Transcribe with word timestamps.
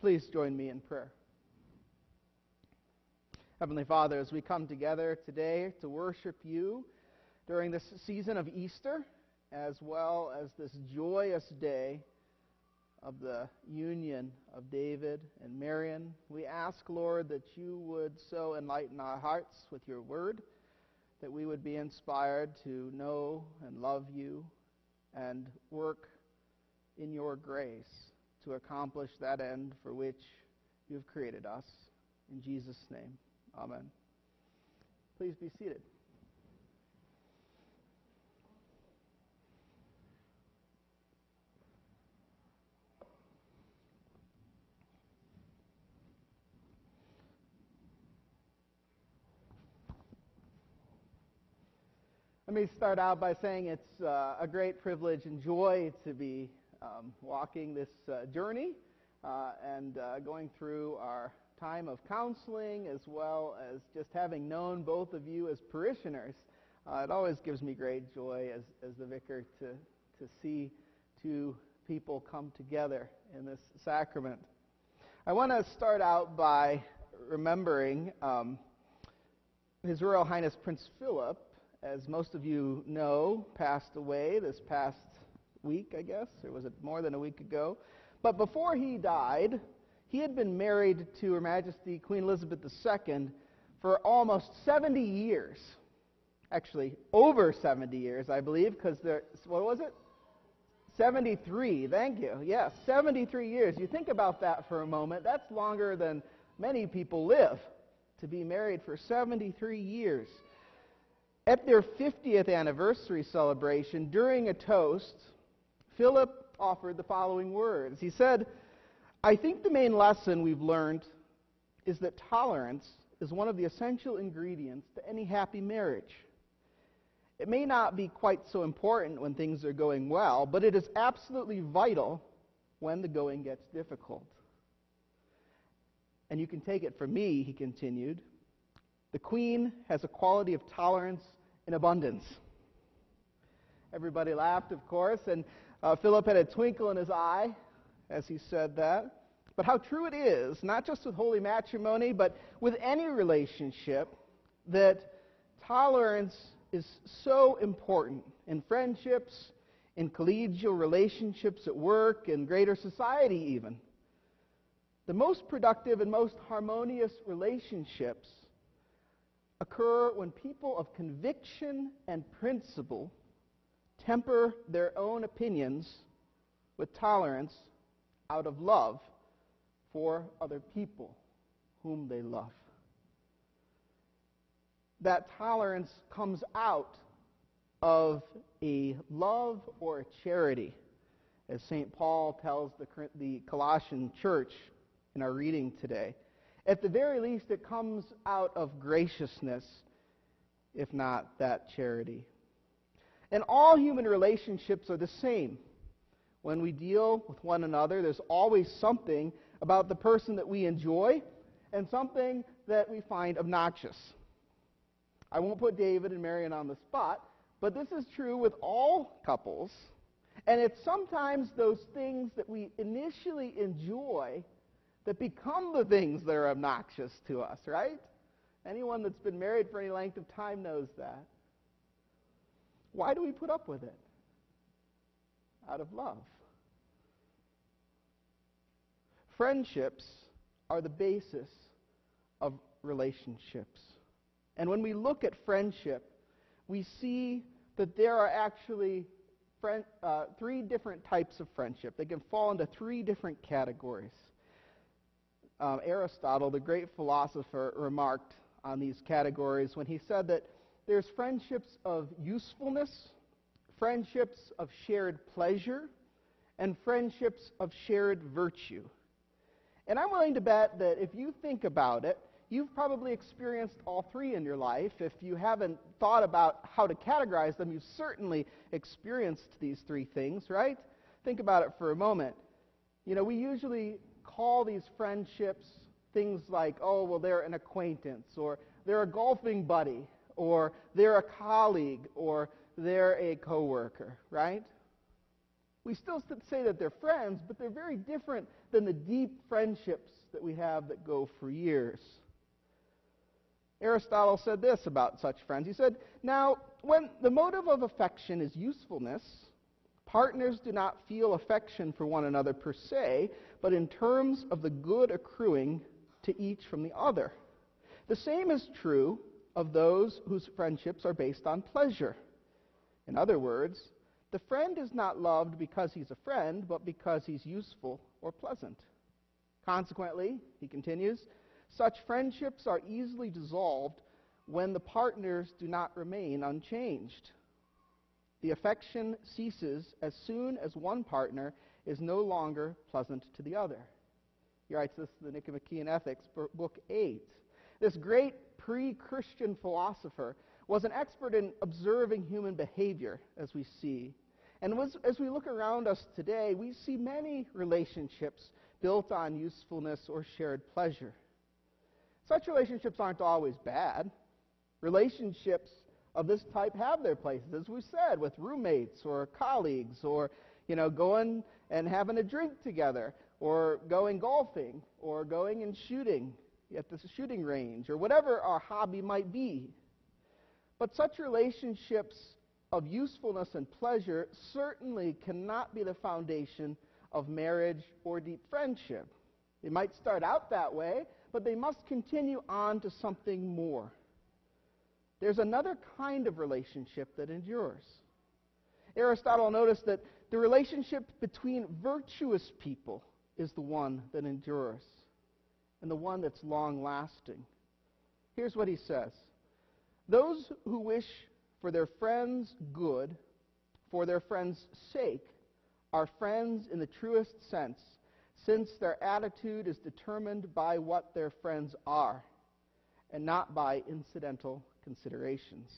Please 0.00 0.28
join 0.32 0.56
me 0.56 0.70
in 0.70 0.80
prayer. 0.80 1.12
Heavenly 3.58 3.84
Father, 3.84 4.18
as 4.18 4.32
we 4.32 4.40
come 4.40 4.66
together 4.66 5.18
today 5.26 5.74
to 5.82 5.90
worship 5.90 6.36
you 6.42 6.86
during 7.46 7.70
this 7.70 7.92
season 8.06 8.38
of 8.38 8.48
Easter, 8.48 9.04
as 9.52 9.76
well 9.82 10.32
as 10.42 10.48
this 10.58 10.72
joyous 10.94 11.44
day 11.60 12.00
of 13.02 13.20
the 13.20 13.46
union 13.68 14.32
of 14.56 14.70
David 14.70 15.20
and 15.44 15.60
Marion, 15.60 16.14
we 16.30 16.46
ask, 16.46 16.88
Lord, 16.88 17.28
that 17.28 17.44
you 17.54 17.76
would 17.80 18.14
so 18.30 18.54
enlighten 18.54 19.00
our 19.00 19.18
hearts 19.18 19.66
with 19.70 19.86
your 19.86 20.00
word, 20.00 20.40
that 21.20 21.30
we 21.30 21.44
would 21.44 21.62
be 21.62 21.76
inspired 21.76 22.52
to 22.64 22.90
know 22.94 23.44
and 23.66 23.82
love 23.82 24.06
you 24.10 24.46
and 25.14 25.46
work 25.70 26.08
in 26.96 27.12
your 27.12 27.36
grace 27.36 28.09
to 28.44 28.54
accomplish 28.54 29.10
that 29.20 29.40
end 29.40 29.72
for 29.82 29.92
which 29.92 30.22
you 30.88 30.96
have 30.96 31.06
created 31.06 31.46
us. 31.46 31.64
In 32.32 32.42
Jesus' 32.42 32.84
name, 32.90 33.18
amen. 33.58 33.90
Please 35.18 35.34
be 35.40 35.50
seated. 35.58 35.82
Let 52.50 52.62
me 52.62 52.68
start 52.76 52.98
out 52.98 53.20
by 53.20 53.34
saying 53.40 53.66
it's 53.66 54.02
uh, 54.02 54.34
a 54.40 54.46
great 54.48 54.82
privilege 54.82 55.24
and 55.24 55.40
joy 55.40 55.92
to 56.04 56.12
be 56.12 56.48
um, 56.82 57.12
walking 57.20 57.74
this 57.74 57.88
uh, 58.10 58.26
journey 58.26 58.72
uh, 59.24 59.52
and 59.76 59.98
uh, 59.98 60.18
going 60.20 60.48
through 60.58 60.96
our 60.96 61.32
time 61.58 61.88
of 61.88 61.98
counseling 62.08 62.86
as 62.86 63.00
well 63.06 63.56
as 63.72 63.80
just 63.94 64.08
having 64.14 64.48
known 64.48 64.82
both 64.82 65.12
of 65.12 65.28
you 65.28 65.48
as 65.48 65.58
parishioners. 65.70 66.34
Uh, 66.90 67.02
it 67.04 67.10
always 67.10 67.36
gives 67.44 67.60
me 67.60 67.74
great 67.74 68.12
joy 68.14 68.50
as, 68.54 68.62
as 68.82 68.96
the 68.98 69.04
vicar 69.04 69.44
to, 69.58 69.66
to 70.18 70.30
see 70.40 70.70
two 71.22 71.54
people 71.86 72.24
come 72.30 72.50
together 72.56 73.10
in 73.38 73.44
this 73.44 73.58
sacrament. 73.84 74.38
I 75.26 75.34
want 75.34 75.52
to 75.52 75.70
start 75.72 76.00
out 76.00 76.34
by 76.36 76.82
remembering 77.28 78.10
um, 78.22 78.58
His 79.86 80.00
Royal 80.00 80.24
Highness 80.24 80.56
Prince 80.62 80.88
Philip, 80.98 81.38
as 81.82 82.08
most 82.08 82.34
of 82.34 82.46
you 82.46 82.82
know, 82.86 83.46
passed 83.54 83.96
away 83.96 84.38
this 84.38 84.60
past 84.66 84.96
week, 85.62 85.94
I 85.96 86.02
guess, 86.02 86.28
or 86.44 86.50
was 86.50 86.64
it 86.64 86.72
more 86.82 87.02
than 87.02 87.14
a 87.14 87.18
week 87.18 87.40
ago? 87.40 87.76
But 88.22 88.36
before 88.36 88.76
he 88.76 88.96
died, 88.96 89.60
he 90.08 90.18
had 90.18 90.34
been 90.34 90.56
married 90.58 91.06
to 91.20 91.32
Her 91.32 91.40
Majesty 91.40 91.98
Queen 91.98 92.24
Elizabeth 92.24 92.60
II 92.64 93.28
for 93.80 93.98
almost 93.98 94.64
70 94.64 95.00
years. 95.00 95.58
Actually, 96.52 96.92
over 97.12 97.52
70 97.52 97.96
years, 97.96 98.28
I 98.28 98.40
believe, 98.40 98.72
because 98.72 98.98
there, 99.02 99.22
what 99.46 99.64
was 99.64 99.80
it? 99.80 99.94
73, 100.96 101.86
thank 101.86 102.20
you. 102.20 102.40
Yes, 102.44 102.72
73 102.84 103.48
years. 103.48 103.78
You 103.78 103.86
think 103.86 104.08
about 104.08 104.40
that 104.40 104.68
for 104.68 104.82
a 104.82 104.86
moment. 104.86 105.22
That's 105.22 105.48
longer 105.50 105.96
than 105.96 106.22
many 106.58 106.86
people 106.86 107.24
live 107.24 107.58
to 108.20 108.26
be 108.26 108.42
married 108.42 108.82
for 108.84 108.96
73 108.96 109.80
years. 109.80 110.28
At 111.46 111.64
their 111.66 111.82
50th 111.82 112.52
anniversary 112.52 113.22
celebration, 113.22 114.10
during 114.10 114.48
a 114.48 114.54
toast, 114.54 115.14
Philip 116.00 116.56
offered 116.58 116.96
the 116.96 117.02
following 117.02 117.52
words. 117.52 118.00
He 118.00 118.08
said, 118.08 118.46
I 119.22 119.36
think 119.36 119.62
the 119.62 119.70
main 119.70 119.92
lesson 119.92 120.40
we've 120.40 120.62
learned 120.62 121.02
is 121.84 121.98
that 121.98 122.18
tolerance 122.30 122.88
is 123.20 123.32
one 123.32 123.48
of 123.48 123.58
the 123.58 123.66
essential 123.66 124.16
ingredients 124.16 124.88
to 124.94 125.06
any 125.06 125.26
happy 125.26 125.60
marriage. 125.60 126.16
It 127.38 127.50
may 127.50 127.66
not 127.66 127.96
be 127.96 128.08
quite 128.08 128.40
so 128.50 128.62
important 128.62 129.20
when 129.20 129.34
things 129.34 129.62
are 129.62 129.74
going 129.74 130.08
well, 130.08 130.46
but 130.46 130.64
it 130.64 130.74
is 130.74 130.88
absolutely 130.96 131.60
vital 131.60 132.22
when 132.78 133.02
the 133.02 133.08
going 133.08 133.42
gets 133.42 133.66
difficult. 133.74 134.24
And 136.30 136.40
you 136.40 136.46
can 136.46 136.62
take 136.62 136.82
it 136.82 136.96
from 136.96 137.12
me, 137.12 137.42
he 137.42 137.52
continued. 137.52 138.20
The 139.12 139.18
Queen 139.18 139.70
has 139.90 140.02
a 140.02 140.08
quality 140.08 140.54
of 140.54 140.62
tolerance 140.74 141.20
in 141.66 141.74
abundance. 141.74 142.24
Everybody 143.92 144.32
laughed, 144.32 144.72
of 144.72 144.86
course, 144.86 145.20
and 145.26 145.44
uh, 145.82 145.96
Philip 145.96 146.26
had 146.26 146.36
a 146.36 146.44
twinkle 146.44 146.90
in 146.90 146.96
his 146.96 147.10
eye 147.10 147.54
as 148.10 148.26
he 148.26 148.38
said 148.50 148.76
that. 148.76 149.14
But 149.56 149.66
how 149.66 149.78
true 149.78 150.06
it 150.06 150.14
is, 150.14 150.62
not 150.62 150.86
just 150.86 151.04
with 151.06 151.14
holy 151.14 151.40
matrimony, 151.40 152.12
but 152.12 152.36
with 152.60 152.74
any 152.82 153.06
relationship, 153.06 154.08
that 154.68 155.00
tolerance 155.66 156.36
is 156.72 156.86
so 157.24 157.56
important 157.56 158.24
in 158.46 158.62
friendships, 158.62 159.50
in 159.96 160.10
collegial 160.10 160.78
relationships 160.78 161.66
at 161.66 161.76
work, 161.76 162.28
in 162.28 162.46
greater 162.46 162.74
society, 162.74 163.54
even. 163.54 163.76
The 165.06 165.14
most 165.14 165.48
productive 165.48 166.00
and 166.00 166.10
most 166.10 166.36
harmonious 166.48 167.12
relationships 167.26 168.28
occur 169.60 170.12
when 170.14 170.30
people 170.30 170.78
of 170.78 170.94
conviction 170.94 171.90
and 172.08 172.24
principle 172.40 173.12
temper 174.06 174.54
their 174.68 174.96
own 174.98 175.24
opinions 175.24 175.88
with 176.76 176.92
tolerance 176.98 177.52
out 178.28 178.46
of 178.46 178.60
love 178.60 179.00
for 179.92 180.24
other 180.40 180.60
people 180.74 181.16
whom 181.82 182.08
they 182.08 182.22
love. 182.22 182.50
That 185.00 185.28
tolerance 185.38 185.90
comes 186.10 186.42
out 186.54 186.96
of 187.82 188.22
a 188.62 188.96
love 189.10 189.60
or 189.80 190.00
a 190.00 190.04
charity, 190.22 190.74
as 191.48 191.62
St. 191.62 191.90
Paul 191.92 192.38
tells 192.42 192.72
the, 192.78 192.86
the 193.18 193.42
Colossian 193.46 194.12
church 194.20 194.52
in 195.14 195.22
our 195.22 195.32
reading 195.32 195.72
today. 195.80 196.14
At 196.66 196.82
the 196.82 196.88
very 196.88 197.20
least, 197.20 197.46
it 197.50 197.66
comes 197.66 198.04
out 198.26 198.52
of 198.54 198.78
graciousness, 198.78 199.64
if 200.74 200.92
not 200.92 201.38
that 201.38 201.70
charity. 201.74 202.26
And 203.32 203.44
all 203.48 203.76
human 203.76 204.06
relationships 204.06 204.90
are 204.90 204.96
the 204.96 205.06
same. 205.06 205.58
When 206.42 206.62
we 206.62 206.72
deal 206.72 207.22
with 207.28 207.42
one 207.44 207.64
another, 207.64 208.02
there's 208.02 208.20
always 208.28 208.70
something 208.80 209.32
about 209.62 209.88
the 209.88 209.94
person 209.94 210.36
that 210.36 210.48
we 210.48 210.64
enjoy 210.66 211.22
and 211.72 211.88
something 211.90 212.44
that 212.66 212.88
we 212.90 213.02
find 213.02 213.38
obnoxious. 213.38 213.96
I 215.30 215.38
won't 215.38 215.58
put 215.58 215.76
David 215.76 216.12
and 216.12 216.22
Marion 216.22 216.52
on 216.52 216.66
the 216.66 216.76
spot, 216.76 217.20
but 217.60 217.74
this 217.74 217.92
is 217.92 218.04
true 218.16 218.36
with 218.36 218.54
all 218.60 219.20
couples. 219.24 219.70
And 220.46 220.60
it's 220.60 220.82
sometimes 220.82 221.50
those 221.56 221.78
things 221.94 222.30
that 222.36 222.48
we 222.48 222.70
initially 222.78 223.54
enjoy 223.60 224.42
that 225.04 225.18
become 225.18 225.72
the 225.74 225.84
things 225.84 226.24
that 226.24 226.32
are 226.32 226.48
obnoxious 226.48 227.12
to 227.28 227.42
us, 227.42 227.58
right? 227.66 228.00
Anyone 228.66 229.02
that's 229.02 229.18
been 229.18 229.38
married 229.38 229.68
for 229.70 229.80
any 229.80 229.90
length 229.90 230.16
of 230.16 230.26
time 230.34 230.62
knows 230.62 230.88
that. 230.98 231.24
Why 232.92 233.14
do 233.14 233.22
we 233.22 233.32
put 233.32 233.50
up 233.50 233.68
with 233.68 233.82
it? 233.82 233.94
Out 235.70 235.80
of 235.80 235.92
love. 235.92 236.18
Friendships 239.36 240.04
are 240.68 240.80
the 240.80 240.88
basis 240.88 241.48
of 242.40 242.54
relationships. 242.82 243.80
And 244.56 244.68
when 244.68 244.82
we 244.82 244.92
look 244.92 245.24
at 245.24 245.32
friendship, 245.44 246.10
we 246.68 246.84
see 247.00 247.44
that 247.76 247.96
there 247.96 248.16
are 248.16 248.28
actually 248.28 249.06
friend, 249.60 249.84
uh, 250.02 250.24
three 250.38 250.62
different 250.62 251.04
types 251.04 251.40
of 251.40 251.48
friendship. 251.54 251.94
They 251.96 252.04
can 252.04 252.20
fall 252.30 252.50
into 252.50 252.66
three 252.66 253.02
different 253.02 253.40
categories. 253.42 254.12
Um, 255.60 255.80
Aristotle, 255.84 256.50
the 256.50 256.60
great 256.60 256.88
philosopher, 256.96 257.72
remarked 257.76 258.34
on 258.64 258.78
these 258.78 258.96
categories 259.06 259.76
when 259.76 259.86
he 259.86 259.98
said 260.08 260.26
that 260.28 260.44
there's 260.90 261.06
friendships 261.14 261.78
of 261.84 262.08
usefulness, 262.20 263.10
friendships 263.78 264.50
of 264.58 264.68
shared 264.88 265.20
pleasure, 265.34 265.84
and 266.58 266.76
friendships 266.84 267.52
of 267.60 267.70
shared 267.86 268.20
virtue. 268.34 268.82
And 269.86 270.00
I'm 270.00 270.10
willing 270.10 270.34
to 270.34 270.40
bet 270.40 270.80
that 270.80 271.00
if 271.00 271.10
you 271.14 271.32
think 271.42 271.62
about 271.62 272.04
it, 272.04 272.18
you've 272.48 272.74
probably 272.74 273.12
experienced 273.12 273.76
all 273.86 274.04
three 274.10 274.34
in 274.34 274.44
your 274.44 274.56
life. 274.56 274.90
If 274.98 275.12
you 275.22 275.36
haven't 275.36 275.78
thought 276.00 276.24
about 276.24 276.58
how 276.74 276.88
to 276.88 276.94
categorize 276.96 277.56
them, 277.56 277.70
you've 277.70 277.84
certainly 277.96 278.44
experienced 278.72 279.60
these 279.60 279.78
three 279.86 280.08
things, 280.12 280.50
right? 280.50 280.76
Think 281.24 281.38
about 281.38 281.62
it 281.62 281.70
for 281.78 281.92
a 281.92 281.96
moment. 281.96 282.34
You 283.06 283.14
know, 283.14 283.22
we 283.22 283.36
usually 283.36 283.98
call 284.24 284.64
these 284.64 284.82
friendships 284.96 285.68
things 286.12 286.42
like, 286.48 286.74
oh, 286.82 287.04
well, 287.04 287.20
they're 287.20 287.42
an 287.42 287.54
acquaintance, 287.54 288.26
or 288.36 288.58
they're 288.86 289.02
a 289.02 289.06
golfing 289.06 289.62
buddy, 289.62 290.08
or 290.40 290.72
they're 290.94 291.18
a 291.18 291.22
colleague 291.22 292.08
or 292.14 292.48
they're 292.78 293.18
a 293.20 293.36
coworker, 293.36 294.16
right? 294.30 294.62
We 295.84 295.92
still 295.92 296.22
say 296.48 296.62
that 296.62 296.78
they're 296.78 296.88
friends, 296.88 297.40
but 297.46 297.58
they're 297.58 297.68
very 297.68 297.98
different 297.98 298.48
than 298.72 298.86
the 298.86 298.92
deep 298.94 299.32
friendships 299.50 300.10
that 300.32 300.42
we 300.42 300.54
have 300.54 300.88
that 300.88 301.06
go 301.06 301.28
for 301.38 301.50
years. 301.50 302.00
Aristotle 303.82 304.38
said 304.38 304.62
this 304.62 304.86
about 304.86 305.20
such 305.20 305.36
friends. 305.46 305.66
He 305.66 305.74
said, 305.74 305.96
Now, 306.22 306.56
when 306.80 307.10
the 307.20 307.30
motive 307.30 307.68
of 307.68 307.82
affection 307.82 308.40
is 308.40 308.56
usefulness, 308.56 309.22
partners 310.06 310.58
do 310.64 310.72
not 310.72 310.96
feel 311.06 311.34
affection 311.34 311.92
for 311.92 312.06
one 312.06 312.24
another 312.24 312.54
per 312.54 312.72
se, 312.72 313.30
but 313.60 313.74
in 313.74 313.88
terms 313.88 314.46
of 314.50 314.62
the 314.62 314.70
good 314.70 315.10
accruing 315.10 315.82
to 316.22 316.40
each 316.40 316.60
from 316.70 316.82
the 316.82 316.92
other. 316.96 317.30
The 318.08 318.16
same 318.16 318.50
is 318.50 318.70
true 318.80 319.18
of 319.56 319.72
those 319.72 320.20
whose 320.26 320.48
friendships 320.56 321.04
are 321.04 321.14
based 321.14 321.46
on 321.46 321.62
pleasure. 321.62 322.16
In 323.08 323.16
other 323.16 323.38
words, 323.38 323.78
the 324.30 324.38
friend 324.38 324.78
is 324.78 324.94
not 324.94 325.20
loved 325.20 325.58
because 325.58 325.92
he's 325.92 326.10
a 326.10 326.16
friend, 326.24 326.66
but 326.68 326.84
because 326.84 327.22
he's 327.26 327.44
useful 327.44 328.00
or 328.22 328.30
pleasant. 328.30 328.78
Consequently, 329.64 330.38
he 330.60 330.68
continues, 330.68 331.20
such 331.76 331.98
friendships 332.06 332.66
are 332.66 332.80
easily 332.88 333.30
dissolved 333.30 334.00
when 334.46 334.72
the 334.72 334.80
partners 334.80 335.52
do 335.58 335.66
not 335.66 335.96
remain 335.96 336.42
unchanged. 336.44 337.30
The 338.42 338.52
affection 338.52 339.16
ceases 339.36 339.94
as 340.02 340.14
soon 340.26 340.56
as 340.58 340.74
one 340.74 341.04
partner 341.04 341.52
is 341.86 342.00
no 342.00 342.20
longer 342.20 342.76
pleasant 342.90 343.24
to 343.36 343.42
the 343.42 343.54
other. 343.56 343.78
He 344.68 344.74
writes 344.74 344.96
this 344.96 345.08
in 345.20 345.26
the 345.26 345.32
Nicomachean 345.32 345.88
Ethics, 345.88 346.24
Book 346.54 346.78
8. 346.88 347.22
This 347.80 347.96
great 347.96 348.34
pre 348.64 348.94
Christian 348.94 349.56
philosopher 349.60 350.36
was 350.68 350.84
an 350.84 350.92
expert 350.92 351.34
in 351.34 351.52
observing 351.62 352.24
human 352.26 352.54
behavior, 352.54 353.20
as 353.36 353.54
we 353.54 353.64
see. 353.80 354.14
And 354.62 354.74
as 355.04 355.18
we 355.18 355.30
look 355.30 355.46
around 355.46 355.88
us 355.88 356.04
today, 356.14 356.54
we 356.54 356.74
see 356.74 356.96
many 356.96 357.46
relationships 357.54 358.50
built 358.82 359.10
on 359.10 359.36
usefulness 359.36 360.00
or 360.08 360.24
shared 360.36 360.62
pleasure. 360.74 361.14
Such 362.28 362.46
relationships 362.46 363.00
aren't 363.00 363.20
always 363.20 363.54
bad. 363.64 364.10
Relationships 364.82 365.70
of 366.14 366.26
this 366.26 366.44
type 366.52 366.76
have 366.76 367.02
their 367.02 367.16
places, 367.16 367.54
as 367.54 367.68
we 367.68 367.80
said, 367.80 368.18
with 368.18 368.32
roommates 368.36 369.00
or 369.04 369.26
colleagues 369.38 370.04
or, 370.04 370.30
you 370.68 370.76
know, 370.76 370.90
going 370.90 371.42
and 371.70 371.88
having 371.88 372.18
a 372.18 372.22
drink 372.22 372.52
together 372.62 373.14
or 373.40 373.80
going 373.88 374.18
golfing 374.18 374.82
or 375.00 375.24
going 375.24 375.62
and 375.62 375.76
shooting 375.88 376.32
at 376.76 376.88
the 376.90 376.98
shooting 377.16 377.42
range 377.42 377.90
or 377.90 377.96
whatever 377.96 378.40
our 378.40 378.58
hobby 378.58 379.02
might 379.02 379.32
be. 379.32 379.70
But 380.78 380.94
such 380.94 381.18
relationships 381.18 382.16
of 382.72 382.86
usefulness 382.86 383.54
and 383.54 383.70
pleasure 383.70 384.28
certainly 384.52 385.16
cannot 385.24 385.74
be 385.74 385.82
the 385.82 385.94
foundation 385.94 386.76
of 387.12 387.28
marriage 387.28 387.82
or 388.04 388.20
deep 388.20 388.40
friendship. 388.48 389.06
They 389.62 389.68
might 389.68 389.94
start 389.96 390.22
out 390.22 390.50
that 390.50 390.72
way, 390.72 391.04
but 391.32 391.44
they 391.44 391.54
must 391.54 391.86
continue 391.86 392.42
on 392.48 392.80
to 392.80 392.90
something 392.90 393.54
more. 393.54 393.92
There's 395.20 395.38
another 395.38 395.76
kind 395.98 396.26
of 396.26 396.38
relationship 396.38 397.14
that 397.16 397.28
endures. 397.28 397.82
Aristotle 398.96 399.50
noticed 399.50 399.84
that 399.86 400.00
the 400.30 400.38
relationship 400.38 401.04
between 401.20 401.66
virtuous 401.82 402.52
people 402.58 403.02
is 403.36 403.52
the 403.52 403.60
one 403.60 404.02
that 404.12 404.24
endures 404.24 404.82
and 405.82 405.90
the 405.90 405.94
one 405.94 406.20
that's 406.20 406.42
long 406.42 406.82
lasting. 406.82 407.44
Here's 408.36 408.56
what 408.56 408.68
he 408.68 408.76
says 408.76 409.12
Those 410.08 410.52
who 410.64 410.80
wish 410.80 411.06
for 411.60 411.70
their 411.70 411.86
friends' 411.86 412.54
good, 412.72 413.16
for 413.90 414.06
their 414.06 414.20
friends' 414.20 414.66
sake, 414.92 415.26
are 415.92 416.08
friends 416.18 416.66
in 416.72 416.78
the 416.78 416.86
truest 416.86 417.50
sense, 417.50 417.78
since 418.46 418.70
their 418.80 419.02
attitude 419.02 419.66
is 419.66 419.78
determined 419.78 420.54
by 420.54 420.78
what 420.78 421.14
their 421.14 421.30
friends 421.42 421.74
are, 421.86 422.24
and 423.12 423.24
not 423.24 423.54
by 423.54 423.82
incidental 423.88 424.64
considerations. 424.84 425.70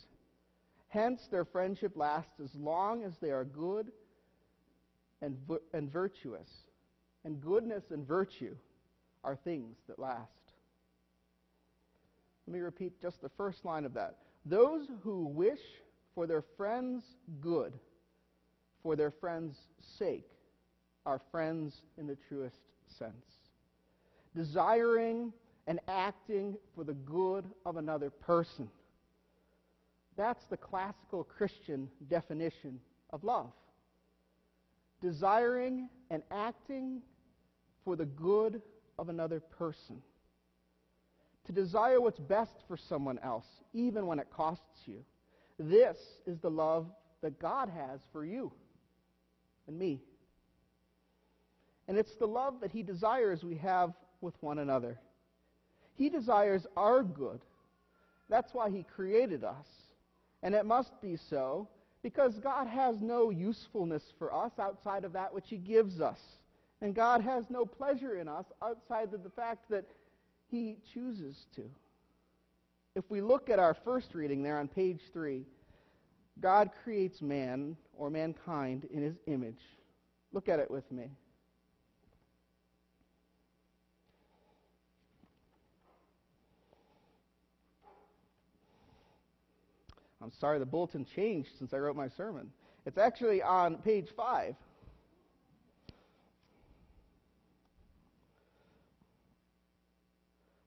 Hence, 0.88 1.26
their 1.30 1.46
friendship 1.46 1.96
lasts 1.96 2.38
as 2.42 2.54
long 2.54 3.02
as 3.02 3.14
they 3.20 3.30
are 3.30 3.44
good 3.44 3.90
and, 5.22 5.38
and 5.72 5.90
virtuous. 5.90 6.48
And 7.24 7.40
goodness 7.40 7.84
and 7.90 8.06
virtue 8.06 8.54
are 9.24 9.36
things 9.36 9.76
that 9.88 9.98
last. 9.98 10.30
Let 12.46 12.54
me 12.54 12.60
repeat 12.60 13.00
just 13.00 13.22
the 13.22 13.30
first 13.30 13.64
line 13.64 13.84
of 13.84 13.94
that. 13.94 14.16
Those 14.44 14.86
who 15.02 15.26
wish 15.26 15.60
for 16.14 16.26
their 16.26 16.42
friends' 16.56 17.04
good, 17.40 17.72
for 18.82 18.96
their 18.96 19.10
friends' 19.10 19.56
sake, 19.98 20.28
are 21.06 21.20
friends 21.30 21.82
in 21.98 22.06
the 22.06 22.16
truest 22.28 22.56
sense. 22.98 23.12
Desiring 24.34 25.32
and 25.66 25.78
acting 25.86 26.56
for 26.74 26.84
the 26.84 26.94
good 26.94 27.44
of 27.64 27.76
another 27.76 28.10
person. 28.10 28.68
That's 30.16 30.44
the 30.46 30.56
classical 30.56 31.24
Christian 31.24 31.88
definition 32.08 32.80
of 33.10 33.24
love. 33.24 33.52
Desiring 35.00 35.88
and 36.10 36.22
acting 36.30 37.02
for 37.84 37.96
the 37.96 38.04
good 38.04 38.60
of 38.98 39.08
another 39.08 39.40
person. 39.40 40.02
To 41.46 41.52
desire 41.52 42.00
what's 42.00 42.20
best 42.20 42.54
for 42.68 42.76
someone 42.76 43.18
else, 43.18 43.46
even 43.72 44.06
when 44.06 44.18
it 44.18 44.28
costs 44.30 44.86
you. 44.86 45.04
This 45.58 45.96
is 46.26 46.38
the 46.38 46.50
love 46.50 46.86
that 47.22 47.38
God 47.40 47.68
has 47.68 48.00
for 48.12 48.24
you 48.24 48.52
and 49.66 49.78
me. 49.78 50.00
And 51.88 51.98
it's 51.98 52.14
the 52.16 52.26
love 52.26 52.60
that 52.60 52.70
He 52.70 52.82
desires 52.82 53.42
we 53.42 53.56
have 53.56 53.92
with 54.20 54.34
one 54.40 54.58
another. 54.58 54.98
He 55.94 56.08
desires 56.08 56.66
our 56.76 57.02
good. 57.02 57.40
That's 58.28 58.54
why 58.54 58.70
He 58.70 58.84
created 58.94 59.44
us. 59.44 59.66
And 60.42 60.54
it 60.54 60.66
must 60.66 61.00
be 61.00 61.16
so 61.28 61.68
because 62.02 62.38
God 62.38 62.66
has 62.66 63.00
no 63.00 63.30
usefulness 63.30 64.02
for 64.18 64.34
us 64.34 64.52
outside 64.58 65.04
of 65.04 65.12
that 65.12 65.34
which 65.34 65.48
He 65.48 65.56
gives 65.56 66.00
us. 66.00 66.18
And 66.82 66.96
God 66.96 67.20
has 67.22 67.48
no 67.48 67.64
pleasure 67.64 68.16
in 68.18 68.26
us 68.26 68.44
outside 68.60 69.14
of 69.14 69.22
the 69.22 69.30
fact 69.30 69.70
that 69.70 69.84
He 70.50 70.78
chooses 70.92 71.46
to. 71.54 71.62
If 72.96 73.04
we 73.08 73.20
look 73.20 73.48
at 73.48 73.60
our 73.60 73.72
first 73.72 74.14
reading 74.14 74.42
there 74.42 74.58
on 74.58 74.66
page 74.66 75.00
3, 75.12 75.46
God 76.40 76.70
creates 76.82 77.22
man 77.22 77.76
or 77.96 78.10
mankind 78.10 78.88
in 78.92 79.00
His 79.00 79.14
image. 79.28 79.60
Look 80.32 80.48
at 80.48 80.58
it 80.58 80.68
with 80.68 80.90
me. 80.90 81.04
I'm 90.20 90.32
sorry, 90.32 90.58
the 90.58 90.66
bulletin 90.66 91.04
changed 91.04 91.50
since 91.58 91.72
I 91.72 91.78
wrote 91.78 91.96
my 91.96 92.08
sermon. 92.08 92.50
It's 92.86 92.98
actually 92.98 93.40
on 93.40 93.76
page 93.76 94.08
5. 94.16 94.56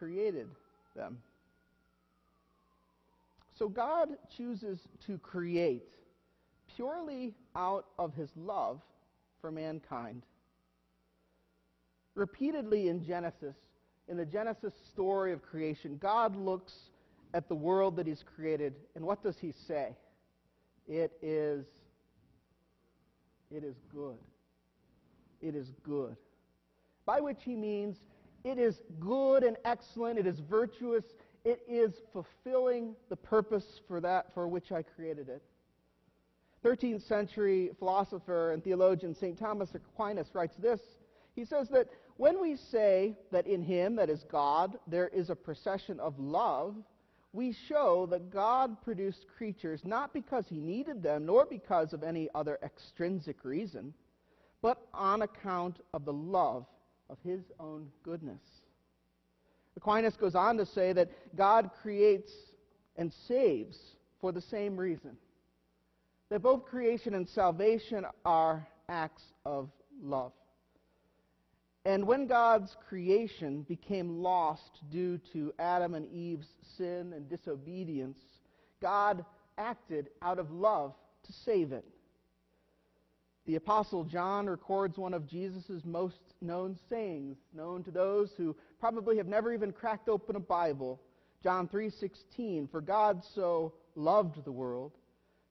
created 0.00 0.48
them. 0.96 1.18
So 3.58 3.68
God 3.68 4.08
chooses 4.34 4.80
to 5.06 5.18
create 5.18 5.84
purely 6.74 7.34
out 7.54 7.84
of 7.98 8.14
his 8.14 8.30
love 8.34 8.80
for 9.42 9.52
mankind. 9.52 10.22
Repeatedly 12.14 12.88
in 12.88 13.04
Genesis, 13.04 13.54
in 14.08 14.16
the 14.16 14.24
Genesis 14.24 14.72
story 14.92 15.32
of 15.32 15.42
creation, 15.42 15.98
God 16.00 16.34
looks 16.34 16.72
at 17.34 17.48
the 17.48 17.54
world 17.54 17.96
that 17.96 18.06
He's 18.06 18.24
created, 18.34 18.74
and 18.96 19.04
what 19.04 19.22
does 19.22 19.36
He 19.38 19.52
say? 19.68 19.94
It 20.88 21.12
is, 21.22 21.64
it 23.54 23.62
is 23.62 23.76
good. 23.94 24.18
It 25.40 25.54
is 25.54 25.68
good. 25.84 26.16
By 27.06 27.20
which 27.20 27.38
He 27.44 27.54
means 27.54 27.98
it 28.44 28.58
is 28.58 28.80
good 28.98 29.42
and 29.42 29.56
excellent, 29.64 30.18
it 30.18 30.26
is 30.26 30.38
virtuous, 30.40 31.04
it 31.44 31.62
is 31.68 31.92
fulfilling 32.12 32.94
the 33.08 33.16
purpose 33.16 33.80
for 33.88 34.00
that 34.00 34.32
for 34.34 34.48
which 34.48 34.72
I 34.72 34.82
created 34.82 35.28
it. 35.28 35.42
13th 36.64 37.06
century 37.06 37.70
philosopher 37.78 38.52
and 38.52 38.62
theologian 38.62 39.14
St. 39.14 39.38
Thomas 39.38 39.74
Aquinas 39.74 40.28
writes 40.34 40.56
this. 40.56 40.80
He 41.34 41.44
says 41.44 41.68
that 41.70 41.88
when 42.16 42.40
we 42.40 42.56
say 42.56 43.16
that 43.32 43.46
in 43.46 43.62
him, 43.62 43.96
that 43.96 44.10
is 44.10 44.24
God, 44.30 44.78
there 44.86 45.08
is 45.08 45.30
a 45.30 45.36
procession 45.36 45.98
of 46.00 46.18
love, 46.18 46.74
we 47.32 47.54
show 47.68 48.06
that 48.10 48.30
God 48.30 48.82
produced 48.82 49.26
creatures 49.38 49.82
not 49.84 50.12
because 50.12 50.46
he 50.48 50.58
needed 50.60 51.02
them, 51.02 51.24
nor 51.26 51.46
because 51.46 51.92
of 51.92 52.02
any 52.02 52.28
other 52.34 52.58
extrinsic 52.62 53.44
reason, 53.44 53.94
but 54.60 54.86
on 54.92 55.22
account 55.22 55.78
of 55.94 56.04
the 56.04 56.12
love 56.12 56.66
of 57.10 57.18
his 57.24 57.40
own 57.58 57.88
goodness. 58.02 58.40
Aquinas 59.76 60.16
goes 60.16 60.34
on 60.34 60.56
to 60.58 60.66
say 60.66 60.92
that 60.92 61.10
God 61.36 61.70
creates 61.82 62.32
and 62.96 63.12
saves 63.26 63.78
for 64.20 64.32
the 64.32 64.40
same 64.40 64.76
reason. 64.76 65.16
That 66.28 66.42
both 66.42 66.64
creation 66.64 67.14
and 67.14 67.28
salvation 67.28 68.04
are 68.24 68.66
acts 68.88 69.22
of 69.44 69.70
love. 70.02 70.32
And 71.84 72.06
when 72.06 72.26
God's 72.26 72.76
creation 72.88 73.62
became 73.62 74.22
lost 74.22 74.80
due 74.90 75.18
to 75.32 75.52
Adam 75.58 75.94
and 75.94 76.06
Eve's 76.12 76.48
sin 76.76 77.12
and 77.14 77.28
disobedience, 77.28 78.18
God 78.82 79.24
acted 79.56 80.10
out 80.20 80.38
of 80.38 80.50
love 80.50 80.94
to 81.24 81.32
save 81.32 81.72
it. 81.72 81.84
The 83.50 83.56
Apostle 83.56 84.04
John 84.04 84.48
records 84.48 84.96
one 84.96 85.12
of 85.12 85.26
Jesus' 85.26 85.84
most 85.84 86.20
known 86.40 86.78
sayings, 86.88 87.36
known 87.52 87.82
to 87.82 87.90
those 87.90 88.30
who 88.36 88.54
probably 88.78 89.16
have 89.16 89.26
never 89.26 89.52
even 89.52 89.72
cracked 89.72 90.08
open 90.08 90.36
a 90.36 90.38
Bible. 90.38 91.00
John 91.42 91.66
3:16, 91.66 92.68
"For 92.68 92.80
God 92.80 93.24
so 93.24 93.72
loved 93.96 94.44
the 94.44 94.52
world 94.52 94.92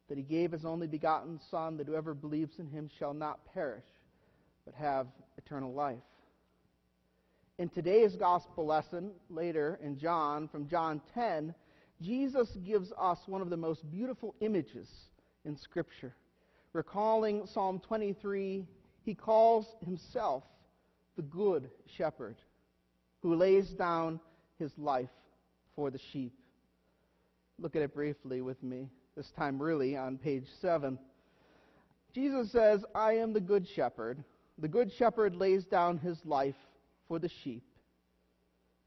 that 0.08 0.18
he 0.18 0.24
gave 0.24 0.54
his 0.54 0.64
only 0.64 0.88
begotten 0.88 1.40
son 1.52 1.76
that 1.76 1.88
whoever 1.88 2.14
believes 2.14 2.58
in 2.58 2.68
him 2.68 2.88
shall 2.88 3.14
not 3.14 3.44
perish 3.44 3.84
but 4.64 4.76
have 4.76 5.10
eternal 5.38 5.74
life." 5.74 6.00
In 7.58 7.68
today's 7.68 8.16
gospel 8.16 8.66
lesson, 8.66 9.14
later 9.30 9.78
in 9.82 9.98
John, 9.98 10.48
from 10.48 10.70
John 10.70 11.02
10, 11.14 11.54
Jesus 12.00 12.50
gives 12.64 12.94
us 12.94 13.28
one 13.28 13.42
of 13.42 13.50
the 13.50 13.58
most 13.58 13.92
beautiful 13.92 14.36
images 14.40 14.90
in 15.44 15.58
Scripture. 15.58 16.16
Recalling 16.74 17.48
Psalm 17.48 17.80
23, 17.80 18.66
he 19.04 19.16
calls 19.16 19.66
himself 19.84 20.44
the 21.16 21.24
Good 21.24 21.70
Shepherd 21.98 22.38
who 23.22 23.36
lays 23.36 23.70
down 23.70 24.20
his 24.58 24.72
life 24.78 25.10
for 25.76 25.90
the 25.90 26.00
sheep. 26.12 26.34
Look 27.58 27.76
at 27.76 27.82
it 27.82 27.94
briefly 27.94 28.42
with 28.42 28.62
me, 28.64 28.90
this 29.18 29.32
time 29.32 29.62
really 29.62 29.98
on 29.98 30.18
page 30.18 30.46
7. 30.62 30.98
Jesus 32.14 32.52
says, 32.52 32.84
I 32.96 33.14
am 33.14 33.34
the 33.34 33.42
Good 33.42 33.68
Shepherd. 33.76 34.24
The 34.58 34.68
Good 34.68 34.92
Shepherd 34.98 35.36
lays 35.36 35.66
down 35.66 35.98
his 35.98 36.18
life 36.26 36.56
for 37.08 37.20
the 37.20 37.30
sheep. 37.44 37.64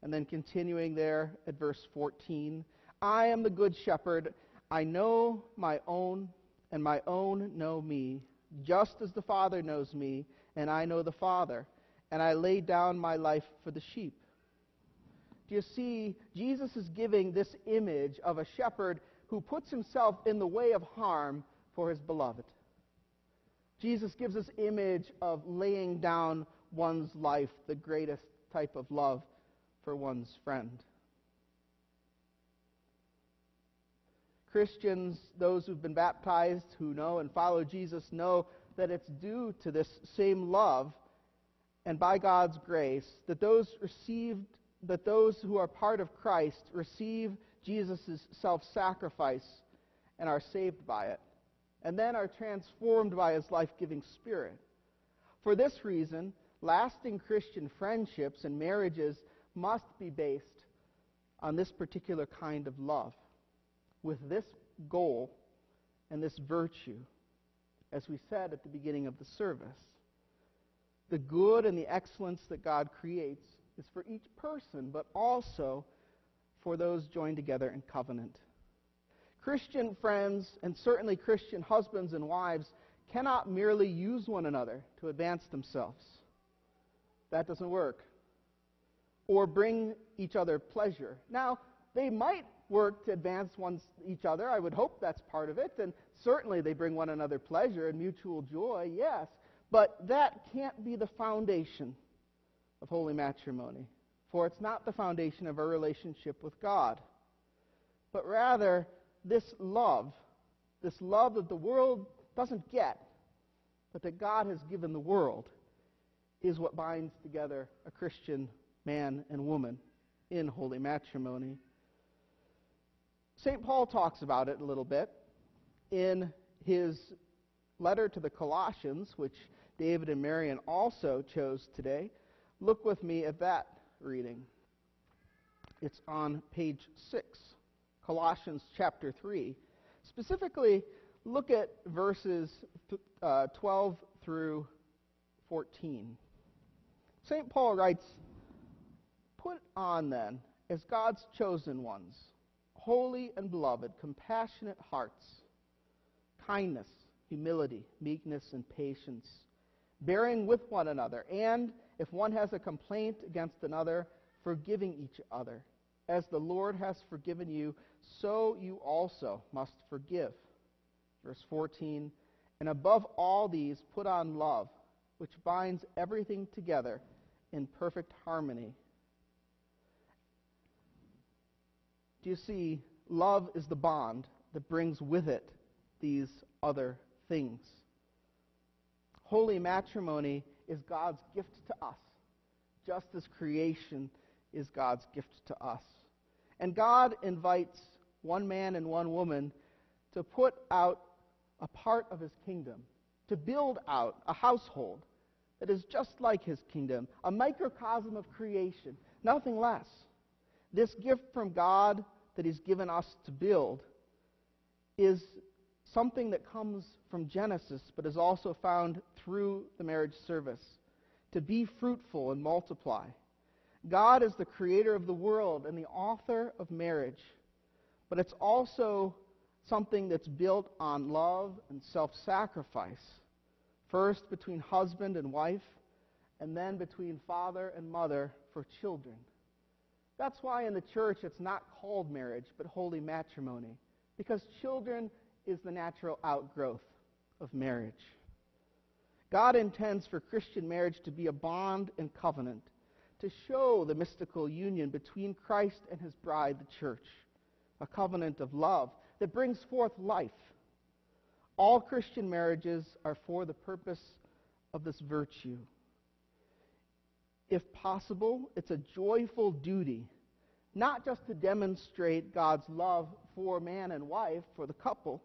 And 0.01 0.13
then 0.13 0.25
continuing 0.25 0.95
there 0.95 1.33
at 1.47 1.57
verse 1.57 1.79
14, 1.93 2.65
I 3.01 3.27
am 3.27 3.43
the 3.43 3.49
Good 3.49 3.75
Shepherd. 3.85 4.33
I 4.71 4.83
know 4.83 5.45
my 5.55 5.79
own 5.87 6.29
and 6.73 6.83
my 6.83 6.99
own 7.05 7.51
know 7.55 7.79
me, 7.79 8.19
just 8.63 8.95
as 8.99 9.11
the 9.11 9.21
Father 9.21 9.61
knows 9.61 9.93
me, 9.93 10.25
and 10.55 10.71
I 10.71 10.85
know 10.85 11.03
the 11.03 11.11
Father, 11.11 11.67
and 12.11 12.19
I 12.19 12.33
lay 12.33 12.61
down 12.61 12.97
my 12.97 13.15
life 13.15 13.43
for 13.63 13.69
the 13.69 13.81
sheep. 13.93 14.15
Do 15.47 15.53
you 15.53 15.61
see, 15.61 16.15
Jesus 16.35 16.75
is 16.75 16.89
giving 16.89 17.31
this 17.31 17.55
image 17.67 18.19
of 18.23 18.39
a 18.39 18.47
shepherd 18.57 19.01
who 19.27 19.39
puts 19.39 19.69
himself 19.69 20.17
in 20.25 20.39
the 20.39 20.47
way 20.47 20.71
of 20.71 20.81
harm 20.95 21.43
for 21.75 21.91
his 21.91 21.99
beloved. 21.99 22.45
Jesus 23.79 24.15
gives 24.15 24.33
this 24.33 24.49
image 24.57 25.11
of 25.21 25.43
laying 25.45 25.99
down 25.99 26.47
one's 26.71 27.13
life, 27.13 27.49
the 27.67 27.75
greatest 27.75 28.23
type 28.51 28.75
of 28.75 28.89
love 28.89 29.21
for 29.83 29.95
one's 29.95 30.39
friend. 30.43 30.81
Christians, 34.53 35.17
those 35.39 35.65
who've 35.65 35.81
been 35.81 35.95
baptized, 35.95 36.67
who 36.77 36.93
know 36.93 37.17
and 37.17 37.31
follow 37.31 37.63
Jesus, 37.63 38.03
know 38.11 38.45
that 38.77 38.91
it's 38.91 39.09
due 39.19 39.51
to 39.63 39.71
this 39.71 39.89
same 40.15 40.51
love 40.51 40.93
and 41.87 41.97
by 41.97 42.19
God's 42.19 42.59
grace 42.63 43.07
that 43.27 43.41
those 43.41 43.67
received 43.81 44.45
that 44.83 45.05
those 45.05 45.37
who 45.41 45.57
are 45.57 45.67
part 45.67 45.99
of 45.99 46.13
Christ 46.21 46.61
receive 46.71 47.31
Jesus' 47.65 48.27
self-sacrifice 48.41 49.47
and 50.19 50.29
are 50.29 50.41
saved 50.51 50.85
by 50.85 51.05
it, 51.07 51.19
and 51.83 51.97
then 51.97 52.15
are 52.15 52.27
transformed 52.27 53.15
by 53.15 53.33
his 53.33 53.49
life-giving 53.49 54.03
spirit. 54.15 54.59
For 55.43 55.55
this 55.55 55.83
reason, 55.83 56.33
lasting 56.61 57.19
Christian 57.19 57.71
friendships 57.79 58.43
and 58.43 58.59
marriages 58.59 59.17
must 59.55 59.97
be 59.97 60.09
based 60.09 60.45
on 61.39 61.55
this 61.55 61.71
particular 61.71 62.27
kind 62.27 62.67
of 62.67 62.77
love 62.77 63.13
with 64.03 64.29
this 64.29 64.45
goal 64.89 65.31
and 66.11 66.21
this 66.21 66.37
virtue, 66.37 66.99
as 67.91 68.07
we 68.07 68.19
said 68.29 68.53
at 68.53 68.63
the 68.63 68.69
beginning 68.69 69.07
of 69.07 69.17
the 69.17 69.25
service. 69.25 69.67
The 71.09 71.17
good 71.17 71.65
and 71.65 71.77
the 71.77 71.87
excellence 71.87 72.41
that 72.49 72.63
God 72.63 72.89
creates 72.99 73.45
is 73.77 73.85
for 73.93 74.05
each 74.07 74.25
person, 74.37 74.89
but 74.91 75.05
also 75.15 75.85
for 76.61 76.77
those 76.77 77.07
joined 77.07 77.35
together 77.35 77.69
in 77.69 77.81
covenant. 77.91 78.37
Christian 79.41 79.95
friends, 79.99 80.57
and 80.63 80.75
certainly 80.77 81.15
Christian 81.15 81.61
husbands 81.61 82.13
and 82.13 82.27
wives, 82.27 82.67
cannot 83.11 83.49
merely 83.49 83.87
use 83.87 84.27
one 84.27 84.45
another 84.45 84.81
to 85.01 85.09
advance 85.09 85.43
themselves. 85.51 86.03
That 87.31 87.47
doesn't 87.47 87.69
work. 87.69 87.99
Or 89.27 89.45
bring 89.45 89.95
each 90.17 90.35
other 90.35 90.59
pleasure. 90.59 91.17
Now, 91.29 91.59
they 91.93 92.09
might 92.09 92.45
work 92.69 93.05
to 93.05 93.11
advance 93.11 93.53
one's, 93.57 93.81
each 94.05 94.25
other. 94.25 94.49
I 94.49 94.59
would 94.59 94.73
hope 94.73 94.99
that's 94.99 95.21
part 95.31 95.49
of 95.49 95.57
it. 95.57 95.73
And 95.79 95.93
certainly 96.23 96.61
they 96.61 96.73
bring 96.73 96.95
one 96.95 97.09
another 97.09 97.39
pleasure 97.39 97.89
and 97.89 97.99
mutual 97.99 98.41
joy, 98.43 98.91
yes. 98.93 99.27
But 99.71 99.97
that 100.07 100.41
can't 100.53 100.83
be 100.83 100.95
the 100.95 101.07
foundation 101.07 101.95
of 102.81 102.89
holy 102.89 103.13
matrimony. 103.13 103.87
For 104.31 104.47
it's 104.47 104.61
not 104.61 104.85
the 104.85 104.93
foundation 104.93 105.47
of 105.47 105.59
our 105.59 105.67
relationship 105.67 106.41
with 106.41 106.59
God. 106.61 106.99
But 108.11 108.27
rather, 108.27 108.87
this 109.25 109.53
love, 109.59 110.11
this 110.81 110.95
love 111.01 111.35
that 111.35 111.49
the 111.49 111.55
world 111.55 112.07
doesn't 112.35 112.71
get, 112.71 112.99
but 113.91 114.01
that 114.03 114.19
God 114.19 114.47
has 114.47 114.59
given 114.69 114.91
the 114.91 114.99
world, 114.99 115.49
is 116.41 116.59
what 116.59 116.75
binds 116.75 117.13
together 117.21 117.69
a 117.85 117.91
Christian 117.91 118.49
man 118.85 119.23
and 119.29 119.45
woman 119.45 119.77
in 120.29 120.47
holy 120.47 120.79
matrimony. 120.79 121.57
St. 123.43 123.61
Paul 123.61 123.85
talks 123.85 124.21
about 124.21 124.47
it 124.47 124.61
a 124.61 124.63
little 124.63 124.85
bit 124.85 125.09
in 125.91 126.31
his 126.63 126.97
letter 127.77 128.07
to 128.07 128.21
the 128.21 128.29
Colossians, 128.29 129.13
which 129.17 129.35
David 129.77 130.07
and 130.07 130.21
Marion 130.21 130.59
also 130.65 131.21
chose 131.33 131.67
today. 131.75 132.09
Look 132.61 132.85
with 132.85 133.03
me 133.03 133.25
at 133.25 133.41
that 133.41 133.67
reading. 133.99 134.43
It's 135.81 135.99
on 136.07 136.41
page 136.55 136.87
6, 137.11 137.37
Colossians 138.05 138.61
chapter 138.77 139.13
3. 139.21 139.57
Specifically, 140.07 140.81
look 141.25 141.51
at 141.51 141.69
verses 141.87 142.49
uh, 143.21 143.47
12 143.59 143.97
through 144.23 144.65
14. 145.49 146.15
St. 147.27 147.49
Paul 147.49 147.75
writes, 147.75 148.05
Put 149.37 149.57
on 149.75 150.09
then, 150.09 150.39
as 150.69 150.79
God's 150.89 151.25
chosen 151.37 151.83
ones, 151.83 152.15
holy 152.83 153.31
and 153.37 153.49
beloved, 153.49 153.93
compassionate 154.01 154.77
hearts, 154.91 155.25
kindness, 156.45 156.89
humility, 157.29 157.85
meekness, 158.01 158.43
and 158.51 158.67
patience, 158.75 159.25
bearing 160.01 160.45
with 160.45 160.59
one 160.69 160.89
another, 160.89 161.25
and 161.31 161.71
if 161.97 162.11
one 162.11 162.33
has 162.33 162.51
a 162.51 162.59
complaint 162.59 163.15
against 163.25 163.63
another, 163.63 164.05
forgiving 164.43 164.93
each 164.93 165.21
other. 165.31 165.61
As 166.09 166.25
the 166.27 166.39
Lord 166.39 166.75
has 166.75 166.97
forgiven 167.09 167.49
you, 167.49 167.73
so 168.19 168.57
you 168.59 168.75
also 168.83 169.41
must 169.53 169.75
forgive. 169.89 170.33
Verse 171.23 171.41
14, 171.49 172.11
and 172.59 172.67
above 172.67 173.05
all 173.15 173.47
these, 173.47 173.77
put 173.95 174.05
on 174.05 174.35
love, 174.35 174.67
which 175.19 175.31
binds 175.45 175.85
everything 175.95 176.49
together 176.53 176.99
in 177.53 177.65
perfect 177.79 178.11
harmony. 178.25 178.73
Do 182.23 182.29
you 182.29 182.35
see? 182.35 182.81
Love 183.09 183.49
is 183.53 183.67
the 183.67 183.75
bond 183.75 184.27
that 184.53 184.69
brings 184.69 185.01
with 185.01 185.27
it 185.27 185.49
these 185.99 186.29
other 186.61 186.97
things. 187.27 187.59
Holy 189.23 189.59
matrimony 189.59 190.43
is 190.67 190.81
God's 190.83 191.21
gift 191.35 191.53
to 191.67 191.85
us, 191.85 191.97
just 192.85 193.07
as 193.15 193.27
creation 193.37 194.09
is 194.53 194.67
God's 194.69 195.05
gift 195.13 195.45
to 195.47 195.63
us. 195.63 195.81
And 196.59 196.73
God 196.73 197.15
invites 197.23 197.79
one 198.21 198.47
man 198.47 198.75
and 198.75 198.85
one 198.85 199.13
woman 199.13 199.51
to 200.13 200.23
put 200.23 200.53
out 200.71 201.01
a 201.59 201.67
part 201.67 202.05
of 202.09 202.19
his 202.19 202.31
kingdom, 202.45 202.83
to 203.27 203.35
build 203.35 203.79
out 203.87 204.17
a 204.27 204.33
household 204.33 205.05
that 205.59 205.69
is 205.69 205.83
just 205.91 206.19
like 206.19 206.43
his 206.43 206.59
kingdom, 206.71 207.07
a 207.23 207.31
microcosm 207.31 208.15
of 208.15 208.31
creation, 208.31 208.95
nothing 209.23 209.59
less. 209.59 209.87
This 210.73 210.93
gift 210.95 211.21
from 211.33 211.53
God 211.53 212.03
that 212.35 212.45
he's 212.45 212.59
given 212.59 212.89
us 212.89 213.05
to 213.25 213.31
build 213.31 213.83
is 214.97 215.21
something 215.93 216.31
that 216.31 216.51
comes 216.51 216.83
from 217.11 217.27
Genesis, 217.27 217.81
but 217.95 218.05
is 218.05 218.17
also 218.17 218.57
found 218.61 219.01
through 219.23 219.65
the 219.77 219.83
marriage 219.83 220.15
service. 220.25 220.63
To 221.33 221.41
be 221.41 221.65
fruitful 221.79 222.31
and 222.31 222.41
multiply. 222.41 223.05
God 223.89 224.23
is 224.23 224.33
the 224.35 224.45
creator 224.45 224.95
of 224.95 225.07
the 225.07 225.13
world 225.13 225.65
and 225.65 225.77
the 225.77 225.85
author 225.85 226.53
of 226.59 226.71
marriage, 226.71 227.21
but 228.09 228.19
it's 228.19 228.33
also 228.39 229.15
something 229.67 230.09
that's 230.09 230.27
built 230.27 230.71
on 230.79 231.09
love 231.09 231.59
and 231.69 231.81
self 231.83 232.11
sacrifice. 232.25 233.03
First 233.91 234.29
between 234.29 234.59
husband 234.59 235.17
and 235.17 235.31
wife, 235.31 235.61
and 236.39 236.55
then 236.55 236.77
between 236.77 237.19
father 237.27 237.73
and 237.75 237.91
mother 237.91 238.31
for 238.53 238.65
children. 238.81 239.15
That's 240.17 240.37
why 240.41 240.65
in 240.67 240.73
the 240.73 240.83
church 240.93 241.19
it's 241.23 241.39
not 241.39 241.63
called 241.81 242.11
marriage, 242.11 242.45
but 242.57 242.67
holy 242.67 242.99
matrimony, 242.99 243.77
because 244.17 244.41
children 244.61 245.09
is 245.47 245.59
the 245.61 245.71
natural 245.71 246.19
outgrowth 246.23 246.81
of 247.41 247.53
marriage. 247.53 247.93
God 249.31 249.55
intends 249.55 250.05
for 250.05 250.19
Christian 250.19 250.69
marriage 250.69 251.01
to 251.05 251.11
be 251.11 251.27
a 251.27 251.31
bond 251.31 251.89
and 251.97 252.13
covenant, 252.13 252.61
to 253.19 253.31
show 253.47 253.83
the 253.83 253.95
mystical 253.95 254.47
union 254.47 254.89
between 254.89 255.33
Christ 255.33 255.81
and 255.89 255.99
his 255.99 256.13
bride, 256.13 256.57
the 256.59 256.67
church, 256.79 257.05
a 257.81 257.87
covenant 257.87 258.39
of 258.39 258.53
love 258.53 258.91
that 259.19 259.33
brings 259.33 259.57
forth 259.69 259.91
life. 259.97 260.29
All 261.57 261.81
Christian 261.81 262.29
marriages 262.29 262.85
are 263.03 263.17
for 263.25 263.45
the 263.45 263.53
purpose 263.53 264.01
of 264.73 264.83
this 264.83 264.99
virtue. 264.99 265.57
If 267.53 267.71
possible, 267.71 268.49
it's 268.55 268.71
a 268.71 268.77
joyful 268.77 269.51
duty, 269.51 270.07
not 270.73 271.05
just 271.05 271.27
to 271.27 271.35
demonstrate 271.35 272.33
God's 272.33 272.67
love 272.67 273.07
for 273.35 273.59
man 273.59 273.91
and 273.91 274.09
wife, 274.09 274.43
for 274.55 274.65
the 274.65 274.73
couple, 274.73 275.21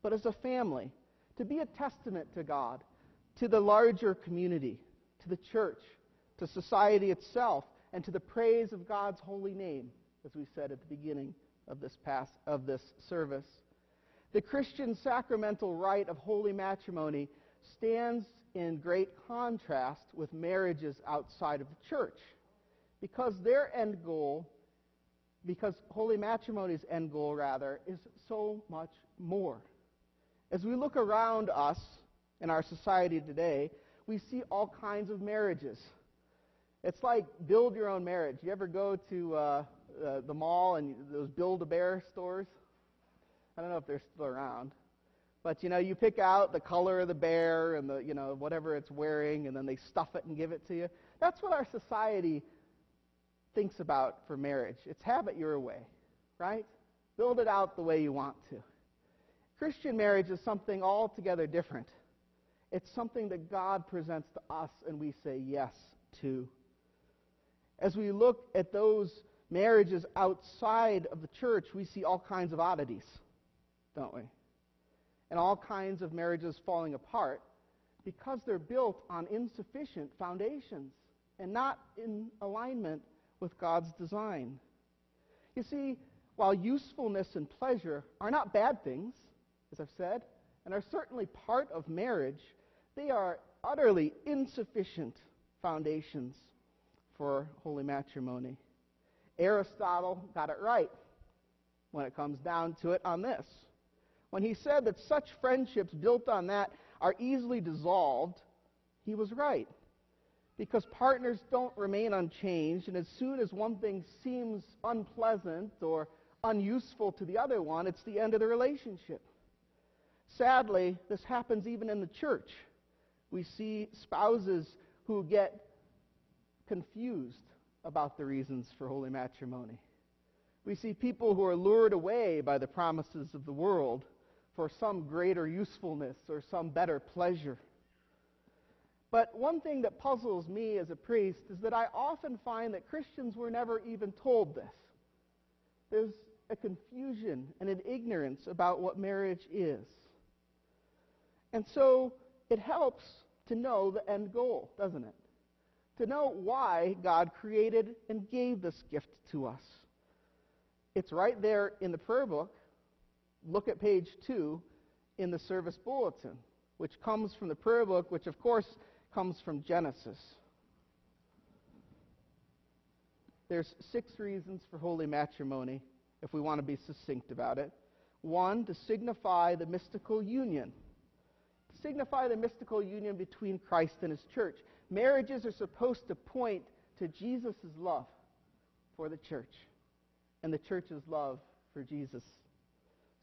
but 0.00 0.12
as 0.12 0.24
a 0.24 0.32
family, 0.32 0.92
to 1.38 1.44
be 1.44 1.58
a 1.58 1.66
testament 1.66 2.28
to 2.34 2.44
God, 2.44 2.84
to 3.40 3.48
the 3.48 3.58
larger 3.58 4.14
community, 4.14 4.78
to 5.24 5.28
the 5.28 5.38
church, 5.50 5.80
to 6.38 6.46
society 6.46 7.10
itself, 7.10 7.64
and 7.92 8.04
to 8.04 8.12
the 8.12 8.20
praise 8.20 8.72
of 8.72 8.86
God's 8.86 9.18
holy 9.18 9.54
name, 9.54 9.90
as 10.24 10.36
we 10.36 10.46
said 10.54 10.70
at 10.70 10.78
the 10.78 10.94
beginning 10.96 11.34
of 11.66 11.80
this 11.80 11.96
pass 12.04 12.28
of 12.46 12.64
this 12.64 12.82
service. 13.08 13.46
The 14.32 14.40
Christian 14.40 14.94
sacramental 14.94 15.74
rite 15.74 16.08
of 16.08 16.16
holy 16.18 16.52
matrimony 16.52 17.28
stands 17.76 18.24
in 18.54 18.78
great 18.78 19.10
contrast 19.26 20.02
with 20.14 20.32
marriages 20.32 20.96
outside 21.06 21.60
of 21.60 21.66
the 21.68 21.88
church 21.88 22.18
because 23.00 23.34
their 23.42 23.74
end 23.76 23.96
goal 24.04 24.48
because 25.44 25.74
holy 25.90 26.16
matrimony's 26.16 26.84
end 26.90 27.10
goal 27.10 27.34
rather 27.34 27.80
is 27.86 27.98
so 28.28 28.62
much 28.68 28.90
more 29.18 29.60
as 30.52 30.62
we 30.64 30.74
look 30.74 30.96
around 30.96 31.48
us 31.48 31.78
in 32.42 32.50
our 32.50 32.62
society 32.62 33.20
today, 33.20 33.70
we 34.06 34.18
see 34.18 34.42
all 34.50 34.72
kinds 34.82 35.10
of 35.10 35.22
marriages. 35.22 35.78
It's 36.84 37.02
like 37.02 37.24
build 37.48 37.74
your 37.74 37.88
own 37.88 38.04
marriage. 38.04 38.36
You 38.42 38.52
ever 38.52 38.66
go 38.66 38.96
to 39.08 39.34
uh, 39.34 39.64
uh, 40.04 40.20
the 40.26 40.34
mall 40.34 40.76
and 40.76 40.94
those 41.10 41.30
Build 41.30 41.62
a 41.62 41.64
Bear 41.64 42.04
stores? 42.12 42.46
I 43.56 43.62
don't 43.62 43.70
know 43.70 43.78
if 43.78 43.86
they're 43.86 44.02
still 44.14 44.26
around. 44.26 44.72
But 45.42 45.62
you 45.62 45.68
know, 45.68 45.78
you 45.78 45.94
pick 45.94 46.18
out 46.18 46.52
the 46.52 46.60
color 46.60 47.00
of 47.00 47.08
the 47.08 47.14
bear 47.14 47.74
and 47.74 47.90
the 47.90 47.98
you 47.98 48.14
know 48.14 48.36
whatever 48.38 48.76
it's 48.76 48.90
wearing, 48.90 49.48
and 49.48 49.56
then 49.56 49.66
they 49.66 49.76
stuff 49.76 50.14
it 50.14 50.24
and 50.24 50.36
give 50.36 50.52
it 50.52 50.66
to 50.68 50.74
you. 50.74 50.88
That's 51.20 51.42
what 51.42 51.52
our 51.52 51.66
society 51.72 52.42
thinks 53.54 53.80
about 53.80 54.18
for 54.26 54.36
marriage. 54.36 54.76
It's 54.86 55.02
have 55.02 55.28
it 55.28 55.36
your 55.36 55.58
way, 55.58 55.86
right? 56.38 56.64
Build 57.16 57.40
it 57.40 57.48
out 57.48 57.76
the 57.76 57.82
way 57.82 58.02
you 58.02 58.12
want 58.12 58.36
to. 58.50 58.62
Christian 59.58 59.96
marriage 59.96 60.30
is 60.30 60.40
something 60.44 60.82
altogether 60.82 61.46
different. 61.46 61.86
It's 62.70 62.90
something 62.94 63.28
that 63.28 63.50
God 63.50 63.86
presents 63.86 64.28
to 64.32 64.40
us 64.52 64.70
and 64.88 64.98
we 64.98 65.12
say 65.22 65.38
yes 65.46 65.72
to. 66.22 66.48
As 67.78 67.96
we 67.96 68.12
look 68.12 68.48
at 68.54 68.72
those 68.72 69.10
marriages 69.50 70.06
outside 70.16 71.06
of 71.12 71.20
the 71.20 71.28
church, 71.38 71.66
we 71.74 71.84
see 71.84 72.02
all 72.02 72.24
kinds 72.26 72.52
of 72.52 72.60
oddities, 72.60 73.04
don't 73.94 74.14
we? 74.14 74.22
And 75.32 75.40
all 75.40 75.56
kinds 75.56 76.02
of 76.02 76.12
marriages 76.12 76.60
falling 76.66 76.92
apart 76.92 77.40
because 78.04 78.40
they're 78.44 78.58
built 78.58 79.02
on 79.08 79.26
insufficient 79.28 80.10
foundations 80.18 80.92
and 81.38 81.50
not 81.50 81.78
in 81.96 82.26
alignment 82.42 83.00
with 83.40 83.56
God's 83.56 83.90
design. 83.94 84.58
You 85.56 85.62
see, 85.62 85.96
while 86.36 86.52
usefulness 86.52 87.34
and 87.34 87.48
pleasure 87.48 88.04
are 88.20 88.30
not 88.30 88.52
bad 88.52 88.84
things, 88.84 89.14
as 89.72 89.80
I've 89.80 89.88
said, 89.96 90.20
and 90.66 90.74
are 90.74 90.82
certainly 90.90 91.24
part 91.24 91.72
of 91.72 91.88
marriage, 91.88 92.42
they 92.94 93.08
are 93.08 93.38
utterly 93.64 94.12
insufficient 94.26 95.16
foundations 95.62 96.36
for 97.16 97.48
holy 97.62 97.84
matrimony. 97.84 98.58
Aristotle 99.38 100.28
got 100.34 100.50
it 100.50 100.58
right 100.60 100.90
when 101.90 102.04
it 102.04 102.14
comes 102.14 102.38
down 102.40 102.76
to 102.82 102.90
it 102.90 103.00
on 103.02 103.22
this. 103.22 103.46
When 104.32 104.42
he 104.42 104.54
said 104.54 104.86
that 104.86 104.98
such 104.98 105.28
friendships 105.42 105.92
built 105.92 106.26
on 106.26 106.46
that 106.46 106.72
are 107.02 107.14
easily 107.18 107.60
dissolved, 107.60 108.40
he 109.04 109.14
was 109.14 109.30
right. 109.30 109.68
Because 110.56 110.86
partners 110.86 111.38
don't 111.50 111.76
remain 111.76 112.14
unchanged, 112.14 112.88
and 112.88 112.96
as 112.96 113.06
soon 113.18 113.40
as 113.40 113.52
one 113.52 113.76
thing 113.76 114.02
seems 114.24 114.64
unpleasant 114.84 115.70
or 115.82 116.08
unuseful 116.44 117.12
to 117.12 117.26
the 117.26 117.36
other 117.36 117.60
one, 117.60 117.86
it's 117.86 118.02
the 118.04 118.18
end 118.18 118.32
of 118.32 118.40
the 118.40 118.46
relationship. 118.46 119.20
Sadly, 120.38 120.96
this 121.10 121.22
happens 121.24 121.68
even 121.68 121.90
in 121.90 122.00
the 122.00 122.06
church. 122.06 122.52
We 123.30 123.44
see 123.44 123.90
spouses 123.92 124.66
who 125.06 125.24
get 125.24 125.60
confused 126.68 127.36
about 127.84 128.16
the 128.16 128.24
reasons 128.24 128.66
for 128.78 128.88
holy 128.88 129.10
matrimony. 129.10 129.78
We 130.64 130.74
see 130.74 130.94
people 130.94 131.34
who 131.34 131.44
are 131.44 131.56
lured 131.56 131.92
away 131.92 132.40
by 132.40 132.56
the 132.56 132.66
promises 132.66 133.34
of 133.34 133.44
the 133.44 133.52
world 133.52 134.06
for 134.56 134.68
some 134.80 135.06
greater 135.06 135.46
usefulness 135.46 136.16
or 136.28 136.42
some 136.50 136.68
better 136.68 137.00
pleasure. 137.00 137.58
But 139.10 139.36
one 139.36 139.60
thing 139.60 139.82
that 139.82 139.98
puzzles 139.98 140.48
me 140.48 140.78
as 140.78 140.90
a 140.90 140.96
priest 140.96 141.40
is 141.50 141.58
that 141.60 141.74
I 141.74 141.86
often 141.94 142.38
find 142.44 142.72
that 142.74 142.88
Christians 142.88 143.36
were 143.36 143.50
never 143.50 143.80
even 143.86 144.12
told 144.12 144.54
this. 144.54 144.64
There's 145.90 146.12
a 146.48 146.56
confusion 146.56 147.48
and 147.60 147.68
an 147.68 147.80
ignorance 147.84 148.46
about 148.46 148.80
what 148.80 148.98
marriage 148.98 149.46
is. 149.52 149.84
And 151.52 151.66
so 151.74 152.14
it 152.48 152.58
helps 152.58 153.04
to 153.48 153.54
know 153.54 153.90
the 153.90 154.10
end 154.10 154.32
goal, 154.32 154.70
doesn't 154.78 155.04
it? 155.04 155.14
To 155.98 156.06
know 156.06 156.32
why 156.34 156.96
God 157.02 157.32
created 157.38 157.94
and 158.08 158.30
gave 158.30 158.62
this 158.62 158.82
gift 158.90 159.08
to 159.32 159.46
us. 159.46 159.62
It's 160.94 161.12
right 161.12 161.40
there 161.40 161.72
in 161.80 161.92
the 161.92 161.98
prayer 161.98 162.26
book. 162.26 162.54
Look 163.46 163.68
at 163.68 163.80
page 163.80 164.08
2 164.26 164.60
in 165.18 165.30
the 165.30 165.38
service 165.38 165.78
bulletin, 165.84 166.36
which 166.76 166.92
comes 167.04 167.34
from 167.34 167.48
the 167.48 167.54
prayer 167.54 167.84
book, 167.84 168.10
which 168.10 168.26
of 168.26 168.38
course 168.40 168.66
comes 169.14 169.36
from 169.44 169.64
Genesis. 169.64 170.18
There's 173.48 173.74
six 173.90 174.18
reasons 174.18 174.62
for 174.70 174.78
holy 174.78 175.06
matrimony, 175.06 175.82
if 176.22 176.32
we 176.32 176.40
want 176.40 176.58
to 176.58 176.62
be 176.62 176.78
succinct 176.86 177.30
about 177.30 177.58
it. 177.58 177.70
One, 178.22 178.64
to 178.64 178.74
signify 178.74 179.56
the 179.56 179.66
mystical 179.66 180.22
union 180.22 180.72
To 181.70 181.82
signify 181.82 182.28
the 182.28 182.36
mystical 182.36 182.82
union 182.82 183.16
between 183.16 183.58
Christ 183.58 183.96
and 184.02 184.10
his 184.10 184.24
church. 184.34 184.56
Marriages 184.90 185.44
are 185.44 185.52
supposed 185.52 186.06
to 186.08 186.14
point 186.14 186.62
to 186.98 187.08
Jesus' 187.08 187.54
love 187.76 188.06
for 188.96 189.08
the 189.08 189.16
church 189.16 189.52
and 190.42 190.52
the 190.52 190.58
church's 190.58 191.02
love 191.08 191.38
for 191.72 191.82
Jesus. 191.82 192.22